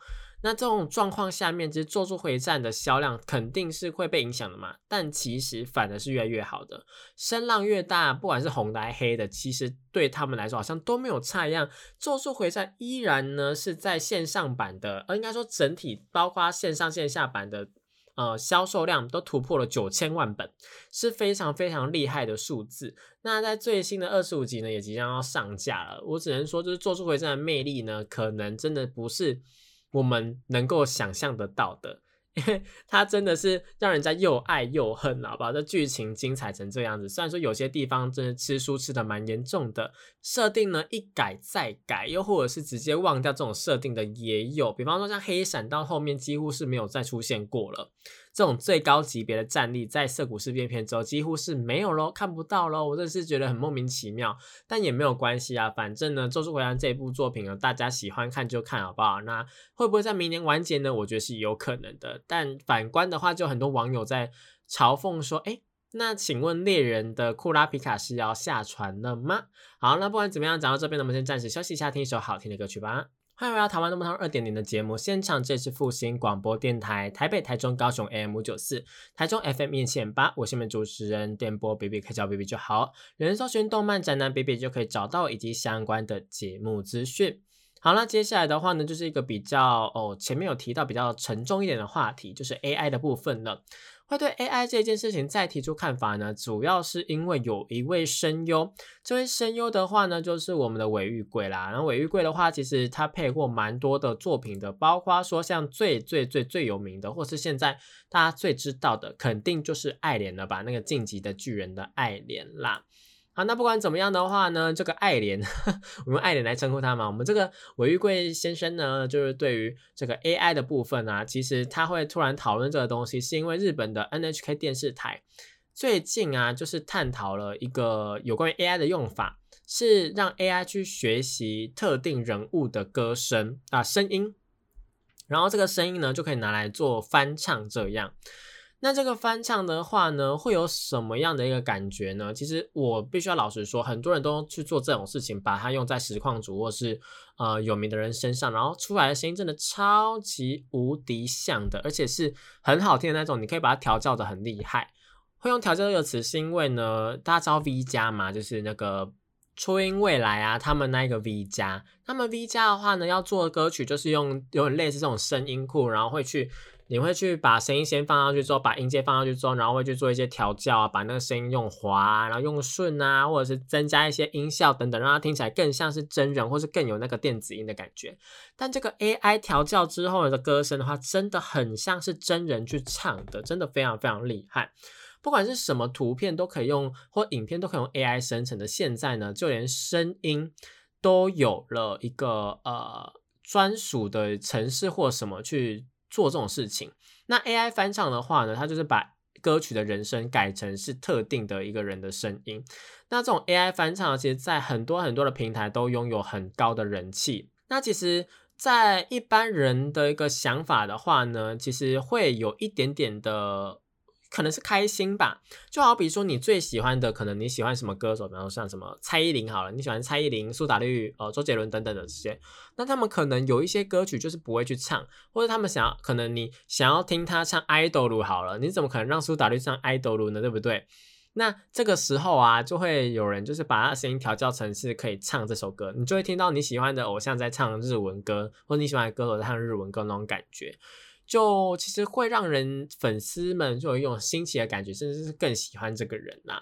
[0.48, 4.78] 那这种状况下面，其实《咒术回战》的销量肯定是会被影响的嘛？
[4.88, 6.86] 但其实反而是越来越好的，
[7.18, 11.68] 声浪越大，不管是红的还是黑的，其实对他们来说好像都没有差一样。
[12.00, 17.68] 《咒术回战》依然呢是在线上版的，而，应该说整体包括线上线下版的，
[18.16, 20.50] 呃，销售量都突破了九千万本，
[20.94, 22.96] 是非常非常厉害的数字。
[23.24, 26.02] 那在最新的二十五集呢，也即将要上架了。
[26.06, 29.42] 我只能说，就是《咒术回战》的魅力呢，可能真的不是。
[29.92, 32.02] 我们能够想象得到的，
[32.36, 35.52] 因为它真的是让人家又爱又恨，好不好？
[35.52, 47.92] 这剧情精彩成这样子，虽然说有些地方真的吃书吃的蛮严重的，设定呢一改再改，又或者是直接忘掉这种设定的也有，比方说像黑闪到后面几乎是没有再出现过了。
[48.38, 52.88] 这种最高级别的战力，在涩谷市变片之后几乎是没有喽，看不到喽。
[52.90, 55.72] 我真的是觉得很莫名其妙，但也没有关系啊。
[55.72, 59.22] 反正呢，《咒术回战》这部作品呢，大家喜欢看就看好不好？
[59.22, 60.94] 那会不会在明年完结呢？
[60.94, 62.22] 我觉得是有可能的。
[62.28, 64.30] 但反观的话，就很多网友在
[64.70, 65.62] 嘲讽说：“哎，
[65.94, 69.46] 那请问猎人的库拉皮卡是要下船了吗？”
[69.82, 73.08] 好，那不管怎么样，讲到这边呢，我们先暂时休息一下，听一首好听的歌曲吧。
[73.40, 78.84] 欢迎回到台湾动漫二点零的节目现场，这是复兴广播电台台北、台中、高雄 AM 五九四，
[79.14, 80.34] 台中 FM 一千八。
[80.38, 82.94] 我是你们主持人电波 B B，可以叫 B B 就好。
[83.18, 87.40] 有人搜寻动漫宅男 B B 就可以找到以及相关的节目资讯。
[87.80, 93.62] 好了，接下来的话呢，就是一个比较哦，前面有提到比较沉重一点的话题，就是 AI 的部分了。
[94.08, 101.70] 会对 AI 这件事情再提出看法呢，主要是因为有一位声优，这位声优的话呢，就是我们的尾玉贵啦。
[101.70, 107.78] 然后尾玉贵的话，其实他配过蛮多的作品的，包括说像最最最最有名的，或是现在
[108.10, 110.62] 大家最知道的，肯定就是爱莲了吧？
[110.62, 112.86] 那个晋级的巨人的爱莲啦。
[113.38, 115.40] 好，那不管怎么样的话呢，这个爱莲，
[116.08, 117.06] 我们爱莲来称呼他嘛。
[117.06, 125.22] 我们这个韦玉贵先生呢，就是对于这个 AI 的部分啊，其实他会突然讨论这个东西，是因为日本的 NHK 电视台
[125.72, 134.34] 最近啊，就是探讨了一个有关于 AI 的用法，是让 AI 去学习特定人物的歌声啊声音，
[135.28, 138.14] 然后这个声音呢就可以拿来做翻唱这样。
[138.80, 142.32] 那这个翻唱的话呢，会有什么样的一个感觉呢？
[142.32, 147.00] 其实我必须要老实说，很多人都去做这种事情，把它用在实况主或是
[147.40, 153.42] 呃有名的人身上，然后出来的声音真的超级无敌像的，而且是很好听的那种。
[153.42, 154.92] 你可以把它调教的很厉害。
[155.40, 159.12] 会用调教这个词，是因为呢，大家知道 V 加嘛，就是那个
[159.56, 166.52] 初音未来啊，他们那一个 V 加，他们 V 加的话呢，要做的歌曲就是用有点类似这种声音库，然后会去。
[166.90, 178.18] 你会去把声音先放上去之后，把音阶放上去之后，然后会去做一些调教啊，把那个声音用滑，然后用顺啊，或者是增加一些音效等等，让它听起来更像是真人，或是更有那个电子音的感觉。
[178.56, 184.72] 但这个 AI 调教之后的歌声的话，真的很像是真人去唱的，真的非常非常厉害。
[185.22, 188.66] 不管是什么图片都可以用，或影片都可以用 AI 生成的。
[188.66, 190.54] 现在呢，就连声音
[191.02, 193.12] 都有了一个呃
[193.44, 195.86] 专属的城市或什么去。
[196.10, 196.92] 做这种事情，
[197.28, 202.64] 那 AI 翻唱的话呢，它就是把歌曲的人声改成是特定的一个人的声音。
[203.10, 207.50] 那这种 AI 翻唱，其实在很多很多的平台都拥有很高的人气。
[207.70, 213.82] 那其实，在一般人的一个想法的话呢，其实会有一点点的。
[214.30, 222.40] 可能是开心吧，就好比说你最喜欢的，可能你喜欢什么歌手，比方说像什么蔡依林好了，你喜欢蔡依林、苏打绿、呃周杰伦等等的这些，
[222.76, 230.42] 那他们可能有一些歌曲就是不会去唱，或者他们想要，可能你想要听他唱《i do》好了，你怎么可能让苏打绿唱《i do》呢？
[230.42, 230.86] 对不对？
[231.34, 240.78] 那这个时候啊，就会有人就是把他的声音调教成是可以唱这首歌，你就会听到你喜欢的偶像在唱日文歌，或者你喜欢的歌手在唱日文歌那种感觉。
[241.28, 246.62] 就其实会让人粉丝们就有一种新奇的感觉，甚至是更喜欢这个人呐。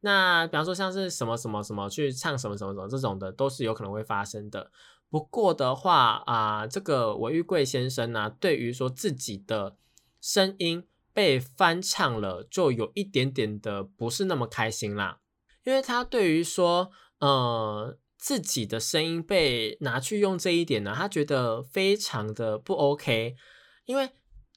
[0.00, 4.70] 那比方说像是什么什么什么去唱什么什么什么这种的，都是有可能会发生的。
[5.10, 9.76] 不过的话啊，这个韦玉贵先生呢，对于说自己的
[10.20, 15.20] 声音被翻唱了，就有一点点的不是那么开心啦。
[15.64, 16.90] 因为他对于说
[17.20, 23.36] 呃自己的声音被拿去用这一点呢，他觉得非常的不 OK。
[23.86, 24.10] 因为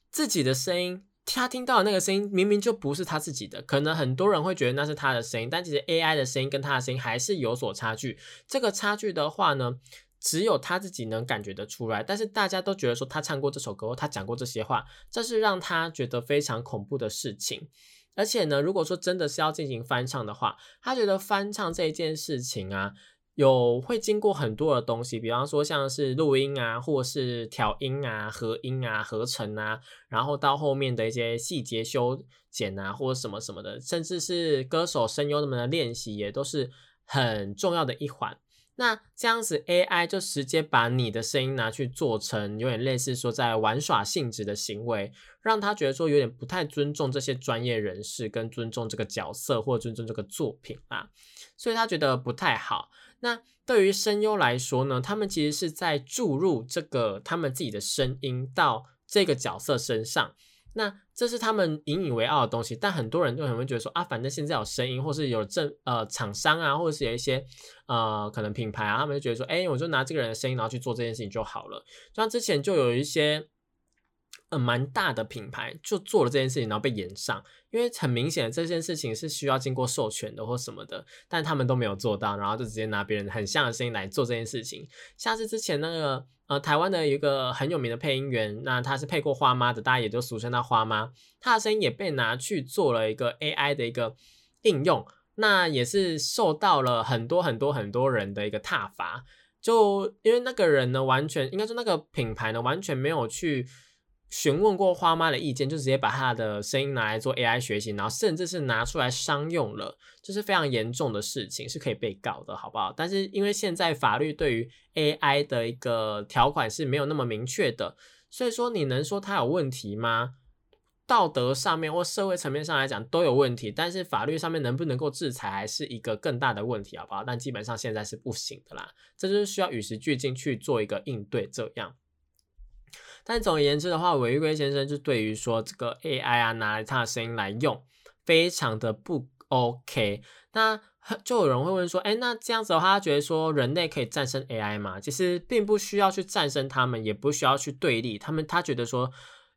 [0.09, 8.17] 自己的声音，他听到的那个声音明明就不是他自己的，可能很多人会觉得那是他的声音，但其实 AI 的声音跟他的声音还是有所差距。
[8.47, 9.79] 这个差距的话呢，
[10.19, 12.01] 只有他自己能感觉得出来。
[12.01, 17.69] 但是大家都觉得说他唱过这首歌，他讲过这些话，这是让他觉得非常恐怖的事情。
[18.15, 22.93] 而且呢，如果说真的是要进行翻唱的话，他觉得翻唱这一件事情啊。
[23.37, 29.79] 有会经过很多的东西，比方说像是录音啊，或是调音啊、合音啊、合成啊，
[30.09, 32.19] 然后到后面的一些细节修
[32.49, 36.71] 剪啊，或者什么什么的，甚至是歌手声优们的练习，也都是
[37.05, 38.35] 很重要的一环。
[38.77, 45.11] 那这样子 AI 就直接把你的声音拿去做成有点类似说在玩耍性质的行为，
[45.43, 51.09] 让他觉得说有点不太尊重这些专业人士，跟尊重这个角色或尊重这个作品啊，
[51.55, 52.89] 所以他觉得不太好。
[53.19, 60.33] 那对于声优来说呢，他们其实是在注入这个他们自己的声音到这个角色身上。
[60.73, 67.43] 那这是他们引以为傲的东西，但很多人就很会觉得说啊，反正现在有声音，或是有正呃厂商啊，或者是有一些
[67.87, 71.83] 呃可能品牌啊，他们就觉得说，哎，我就拿这个人的声音，然后去做这件事情就好了。
[72.13, 73.47] 像之前就有一些。
[74.49, 84.87] 呃，蛮大的品牌就做了这件事情，然后被延上，因为很明显这件事情是需要经过授权的或什么的，但他们都没有做到，然后就直接拿别人很像的声音来做这件事情。
[85.17, 94.15] 像是之前那个呃，台湾的一个很有名的配音员，那他是配过花妈的，大家也就俗称他花妈，他的声音也被拿去做了一个 AI 的一个
[94.61, 99.25] 应用，那也是受到了很多很多很多人的一个挞伐，
[99.61, 103.67] 就因为那个人呢，完全应该说那个品牌呢，完全没有去。
[104.29, 112.93] 询问过花妈的意见，就直接把她的声音拿来做 AI 学习，然后甚至是拿出来商用了，这是非常严重的事情，是可以被告的，好不好？
[112.95, 117.95] 但是因为现在法律对于 AI 的一个条款是没有那么明确的，
[118.29, 120.35] 所以说你能说它有问题吗？
[121.05, 127.23] 道德上面或社会层面上来讲都有问题，但是法律上面能不能够制裁，还是一个更大的问题，好不好？
[127.23, 131.95] 但基本上现在是不行的啦，这就是需要与时俱进去做一个应对，这样。
[133.23, 137.83] 但总而言之的话，韦玉圭先生就对于说这个 AI 啊，拿来他的声音来用，
[138.25, 140.21] 非常的不 OK。
[140.53, 140.79] 那
[141.23, 144.99] 就有人会问说，哎，那这样子的话，他觉得说人类可以战胜 AI 吗？
[144.99, 148.45] 其实并不需要去战胜他们，也不需要去对立他们。
[148.45, 149.09] 他觉得说，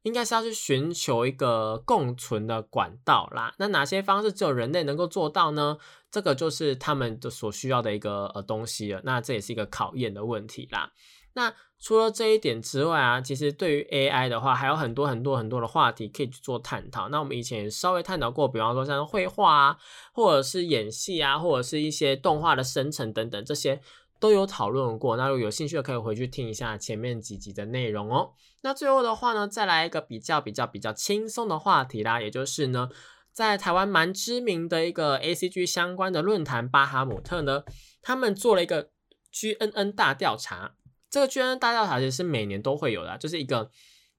[0.03, 3.53] 应该是要去寻求一个共存的管道啦。
[3.59, 5.77] 那哪些方式只有人类能够做到呢？
[6.11, 9.01] 这个就是他们的所需要的一个呃东西了。
[9.05, 10.93] 那这也是一个考验的问题啦。
[11.35, 17.09] 那除了这一点之外啊，其实对于 AI 的话，还有很多很多很多的话题可以去做探讨。
[17.09, 19.77] 那我们以前也稍微探讨过，比方说像绘画啊，
[20.13, 23.81] 或者是演戏啊，或者是一些动画的生成等等，这些
[24.19, 25.17] 都有讨论过。
[25.17, 28.33] 那如果有兴趣的，可以回去听一下前面几集的内容哦。
[28.63, 32.91] 那最后的话呢，再来一个比较比较比较轻松的话题啦，也就是呢，
[33.33, 37.63] 在台湾蛮知名的一个 ACG 相关的论坛巴哈姆特呢，
[38.03, 38.91] 他们做了一个
[39.33, 40.75] GNN 大调查。
[41.11, 43.71] 这个 G N 大调查其实是每年都会有的，就是一个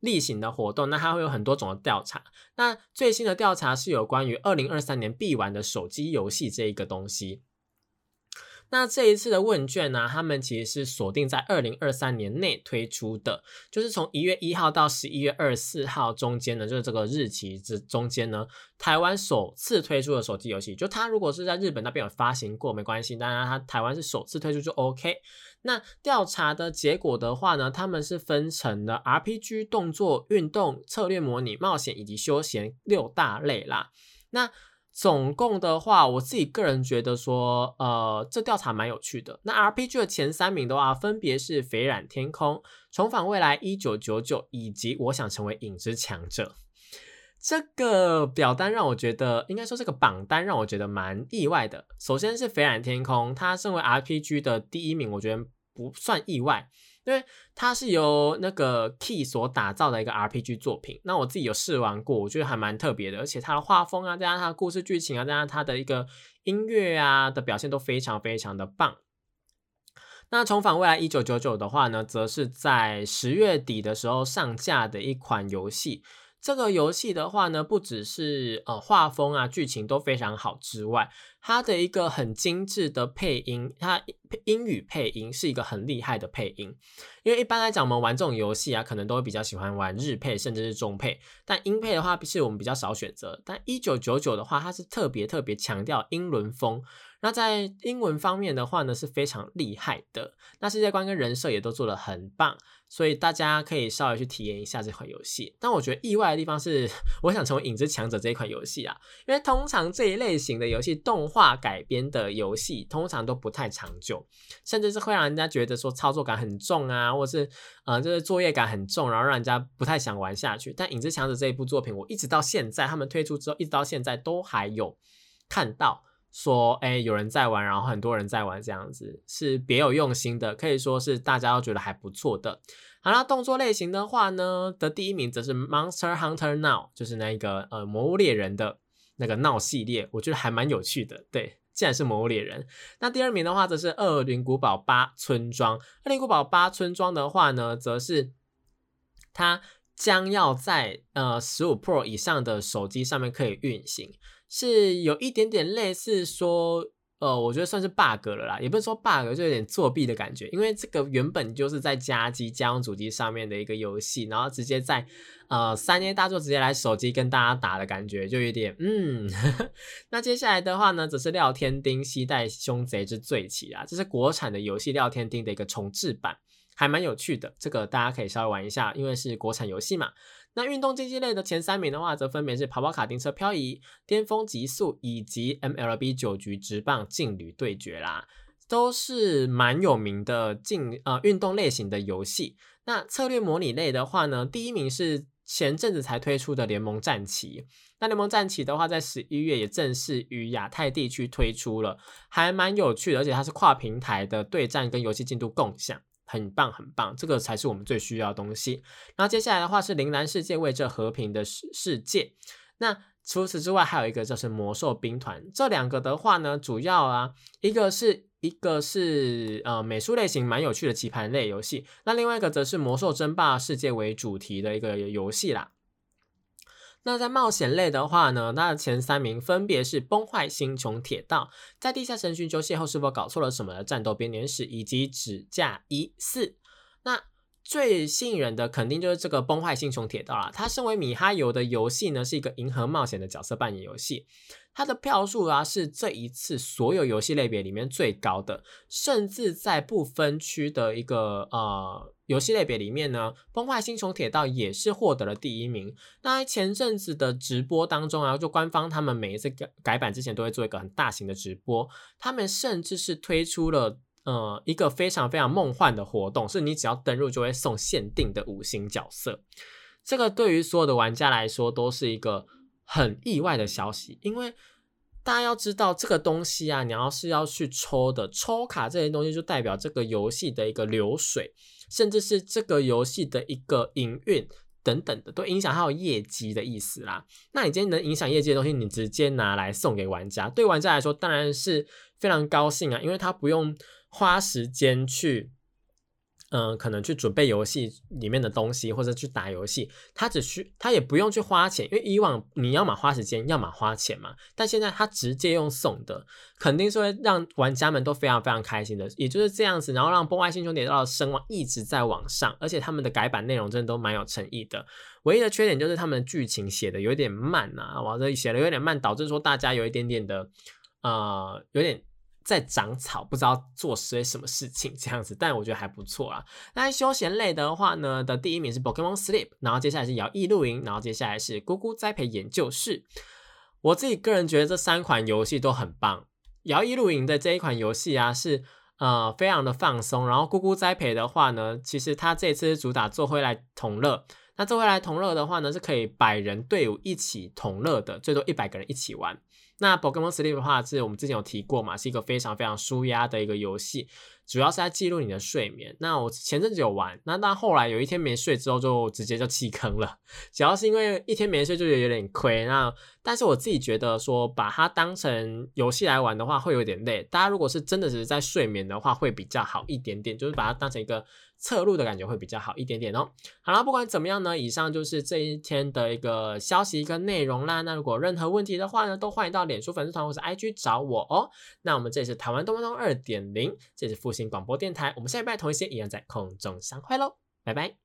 [0.01, 0.89] 例行的活动。
[0.89, 2.23] 那它会有很多种的调查。
[2.57, 7.43] 那最新的调查是有关于二零二三年必玩的手机游戏这一个东西。
[8.73, 20.73] 那这一次的问卷呢，他们其实是锁定在二零二三年内推出的，就是从一月一号到十一月二十四号中间呢，就是这个日期之中间呢，台湾首次推出的手机游戏。
[20.73, 25.17] 就它如果是在日本那边有发行过，没关系，当然它台湾是首次推出就 OK。
[25.63, 33.91] 那调查的结果的话呢，他们是分成了 RPG、动作、运动、策略模拟、冒险以及休闲六大类啦。
[34.31, 34.49] 那
[34.91, 39.39] 总共的话，我自己个人觉得说，呃，这调查蛮有趣的。
[39.43, 42.55] 那 RPG 的前三名的话，分别是《斐然天空》、
[42.91, 46.43] 《重返未来一九九九》以及《我想成为影之强者》。
[47.41, 51.85] 这个表单让我觉得，应该说这个榜单让我觉得蛮意外的。
[51.99, 56.69] 首先是《斐然天空》，它身为 RPG 的第一名，我觉得不算意外。
[57.03, 57.23] 因为
[57.55, 66.05] 它是由那个 Key 所打造的一个 RPG 作品，那我自己有试玩过，我觉得还蛮特别的，而且它的画风啊，加上它的故事剧情啊，加上它的一个
[66.43, 68.97] 音乐啊的表现都非常非常的棒。
[70.29, 76.03] 那重返未来一九九九的话呢，则是在十月底的时候上架的一款游戏。
[76.41, 84.01] 这个游戏的话呢，不只是呃画风啊、剧情都非常好之外，它的一个很精致的配音，它
[84.45, 86.75] 英语配音是一个很厉害的配音。
[87.21, 93.39] 因为一般来讲，我们玩这种游戏啊，可能都会比较喜欢玩日配甚至是中配，但英配的话是我们比较少选择。
[93.45, 96.81] 但一九九九的话，它是特别特别强调英伦风。
[97.21, 100.33] 那在英文方面的话呢，是非常厉害的。
[100.59, 102.57] 那世界观跟人设也都做得很棒，
[102.89, 105.55] 所以大家可以稍微去体验一下这款游戏。
[105.59, 106.89] 但我觉得意外的地方是，
[107.21, 108.97] 我想成为影之强者这一款游戏啊，
[109.27, 114.27] 因为通常这一类型的游戏，动画改编的游戏，通常都不太长久，
[114.65, 117.47] 甚至是会让人家觉得说操作感很重啊，或是
[117.85, 120.73] 呃，就是作业感很重，然后让人家不太想玩下去。
[120.75, 124.97] 但影之强者这一部作品，我一直到现在他们推出之后，一直到现在都还有
[125.47, 126.03] 看到。
[126.31, 132.61] 说，哎，有人在玩，然后很多人在玩，这样子是别有用心的，可以说是大家都觉得还不错的。
[133.01, 138.79] 好啦，动作类型的话呢，的第一名则是 Monster Hunter Now，就是那个呃魔物猎人的
[139.15, 141.25] 那个闹系列，我觉得还蛮有趣的。
[141.31, 142.67] 对，既然是魔物猎人，
[142.99, 145.77] 那第二名的话则是恶灵古堡八村庄。
[145.77, 148.31] 恶灵古堡八村庄的话呢，则是
[149.33, 149.61] 它
[149.95, 154.13] 将要在呃十五 Pro 以上的手机上面可以运行。
[154.53, 156.85] 是有一点点类似说，
[157.19, 160.49] 呃，我觉得算是 bug 了啦，也不是说 bug，就有点作弊的感觉。
[160.49, 165.05] 因为这个原本就是在家机、家用主机上面的一个游戏，然后直接在
[165.47, 169.29] 呃三 A 大作直接来手机跟大家打的感觉，就有点嗯。
[170.11, 176.35] 那接下来的话呢，则是《廖天丁西代凶贼之罪起》啊，这是国产的游戏《廖天丁》的一个重制版，
[176.75, 177.55] 还蛮有趣的。
[177.57, 180.09] 这个大家可以稍微玩一下，因为是国产游戏嘛。
[180.53, 188.27] 那运动竞技类的前三名的话，则分别是跑跑卡丁车漂移、巅峰极速以及 MLB 九局直棒劲旅对决啦，
[188.67, 192.57] 都是蛮有名的竞呃运动类型的游戏。
[192.85, 197.65] 那策略模拟类的话呢，第一名是前阵子才推出的联盟战旗。
[197.99, 201.97] 那联盟战旗的话，在十一月也正式于亚太地区推出了，
[202.29, 206.01] 还蛮有趣的，而且它是跨平台的对战跟游戏进度共享。
[206.31, 208.81] 很棒，很棒，这个才是我们最需要的东西。
[209.17, 212.33] 然后接下来的话是《铃兰世界》为这和平的世世界。
[212.77, 215.43] 那除此之外，还有一个就是《魔兽兵团》。
[215.53, 225.71] 这两个的话呢，主要啊，一个是一个是呃美术类型蛮有趣的棋盘类游戏，那另外一个则是《魔兽争霸世界》为主题的一个游戏啦。
[227.03, 231.49] 那在冒险类的话呢，它的前三名分别是《崩坏星穹铁道》、
[231.79, 236.57] 在地下城寻求邂逅是否搞错了什么的战斗编年史，以及指架一四。
[237.03, 237.23] 那
[237.63, 240.51] 最吸引人的肯定就是这个《崩坏星穹铁道》啦。
[240.53, 244.27] 它身为米哈游的游戏呢，是一个银河冒险的角色扮演游戏。
[244.73, 255.93] 它的票数啊是这一次所有游戏类别里面最高的，甚至在不分区的一个呃游戏类别里面呢，《崩坏星穹铁道》也是获得了第一名。
[256.23, 269.43] 那前阵子的直播当中啊，就官方他们每一次改改版之前都会做一个很大型的直播，他们甚至是推出了呃一个非常非常梦幻的活动，是你只要登录就会送限定的五星角色。
[270.03, 272.47] 这个对于所有的玩家来说都是一个。
[272.93, 274.53] 很意外的消息，因为
[275.23, 281.53] 大家要知道这个东西啊，你要是要去抽的抽卡这些东西，就代表这个游戏的一个流水，
[281.91, 284.47] 甚至是这个游戏的一个营运
[284.81, 287.25] 等等的，都影响它有业绩的意思啦。
[287.51, 291.85] 那你今天能影响业绩的东西，你直接拿来送给玩家，对玩家来说当然是
[292.19, 293.75] 非常高兴啊，因为他不用
[294.09, 295.51] 花时间去。
[296.51, 304.35] 嗯，可能去准备游戏里面的东西，或者去打游戏，他只需他也不用去花钱，因为以往你要么花时间，要么花钱嘛。
[304.53, 306.25] 但现在他直接用送的，
[306.59, 309.09] 肯定是会让玩家们都非常非常开心的。
[309.15, 314.85] 也就是这样子，然后让《崩坏星穹铁道》的声望一直在往上，而且他们的改版内容真的都蛮有诚意的。
[315.23, 320.49] 唯一的缺点就是他们的剧情写的有点慢呐，往这写的有点慢，导致说大家有一点点的
[321.01, 322.03] 呃，有点。
[322.43, 326.43] 在长草，不知道做些什么事情这样子，但我觉得还不错啦。
[326.73, 333.05] 那休闲类的话呢，的第一名是 Pokemon Sleep，然后接下来是摇曳露营，然后接下来是咕咕栽培研究室。
[333.81, 336.27] 我自己个人觉得这三款游戏都很棒。
[336.63, 338.63] 摇曳露营的这一款游戏啊，是
[338.99, 340.27] 呃非常的放松。
[340.27, 344.25] 然后咕咕栽培的话呢，其实它这次主打做回来同乐。
[344.57, 349.41] 那做回来同乐的话呢，是可以百人队伍一起同乐的，最多一百个人一起玩。
[349.81, 354.07] 那 Pokemon Sleep 的话，是我们之前有提过嘛，是一个非常非常舒压的一个游戏，
[354.45, 355.97] 主要是在记录你的睡眠。
[355.99, 360.17] 那我前阵子有玩，那但后来有一天没睡之后，就直接就弃坑了。
[360.53, 362.65] 主要是因为一天没睡就有点亏。
[362.65, 367.23] 那但是我自己觉得说，把它当成游戏来玩的话，会有点累。
[367.23, 371.25] 大家如果是真的只是在睡眠的话，会比较好一点点，就是把它当成一个。
[371.61, 373.29] 侧路的感觉会比较好一点点哦。
[373.61, 377.81] 好了，不管怎么样呢，以上就是这一天的一个消息跟内容啦。
[377.83, 381.49] 那如果任何问题的话呢，都欢迎到脸书粉丝团或者 IG 找我哦。
[381.83, 385.13] 那我们这里是台湾东方通二点零，这是复兴广播电台。
[385.15, 388.00] 我们下一拜同一时间一样在空中相会喽，拜拜。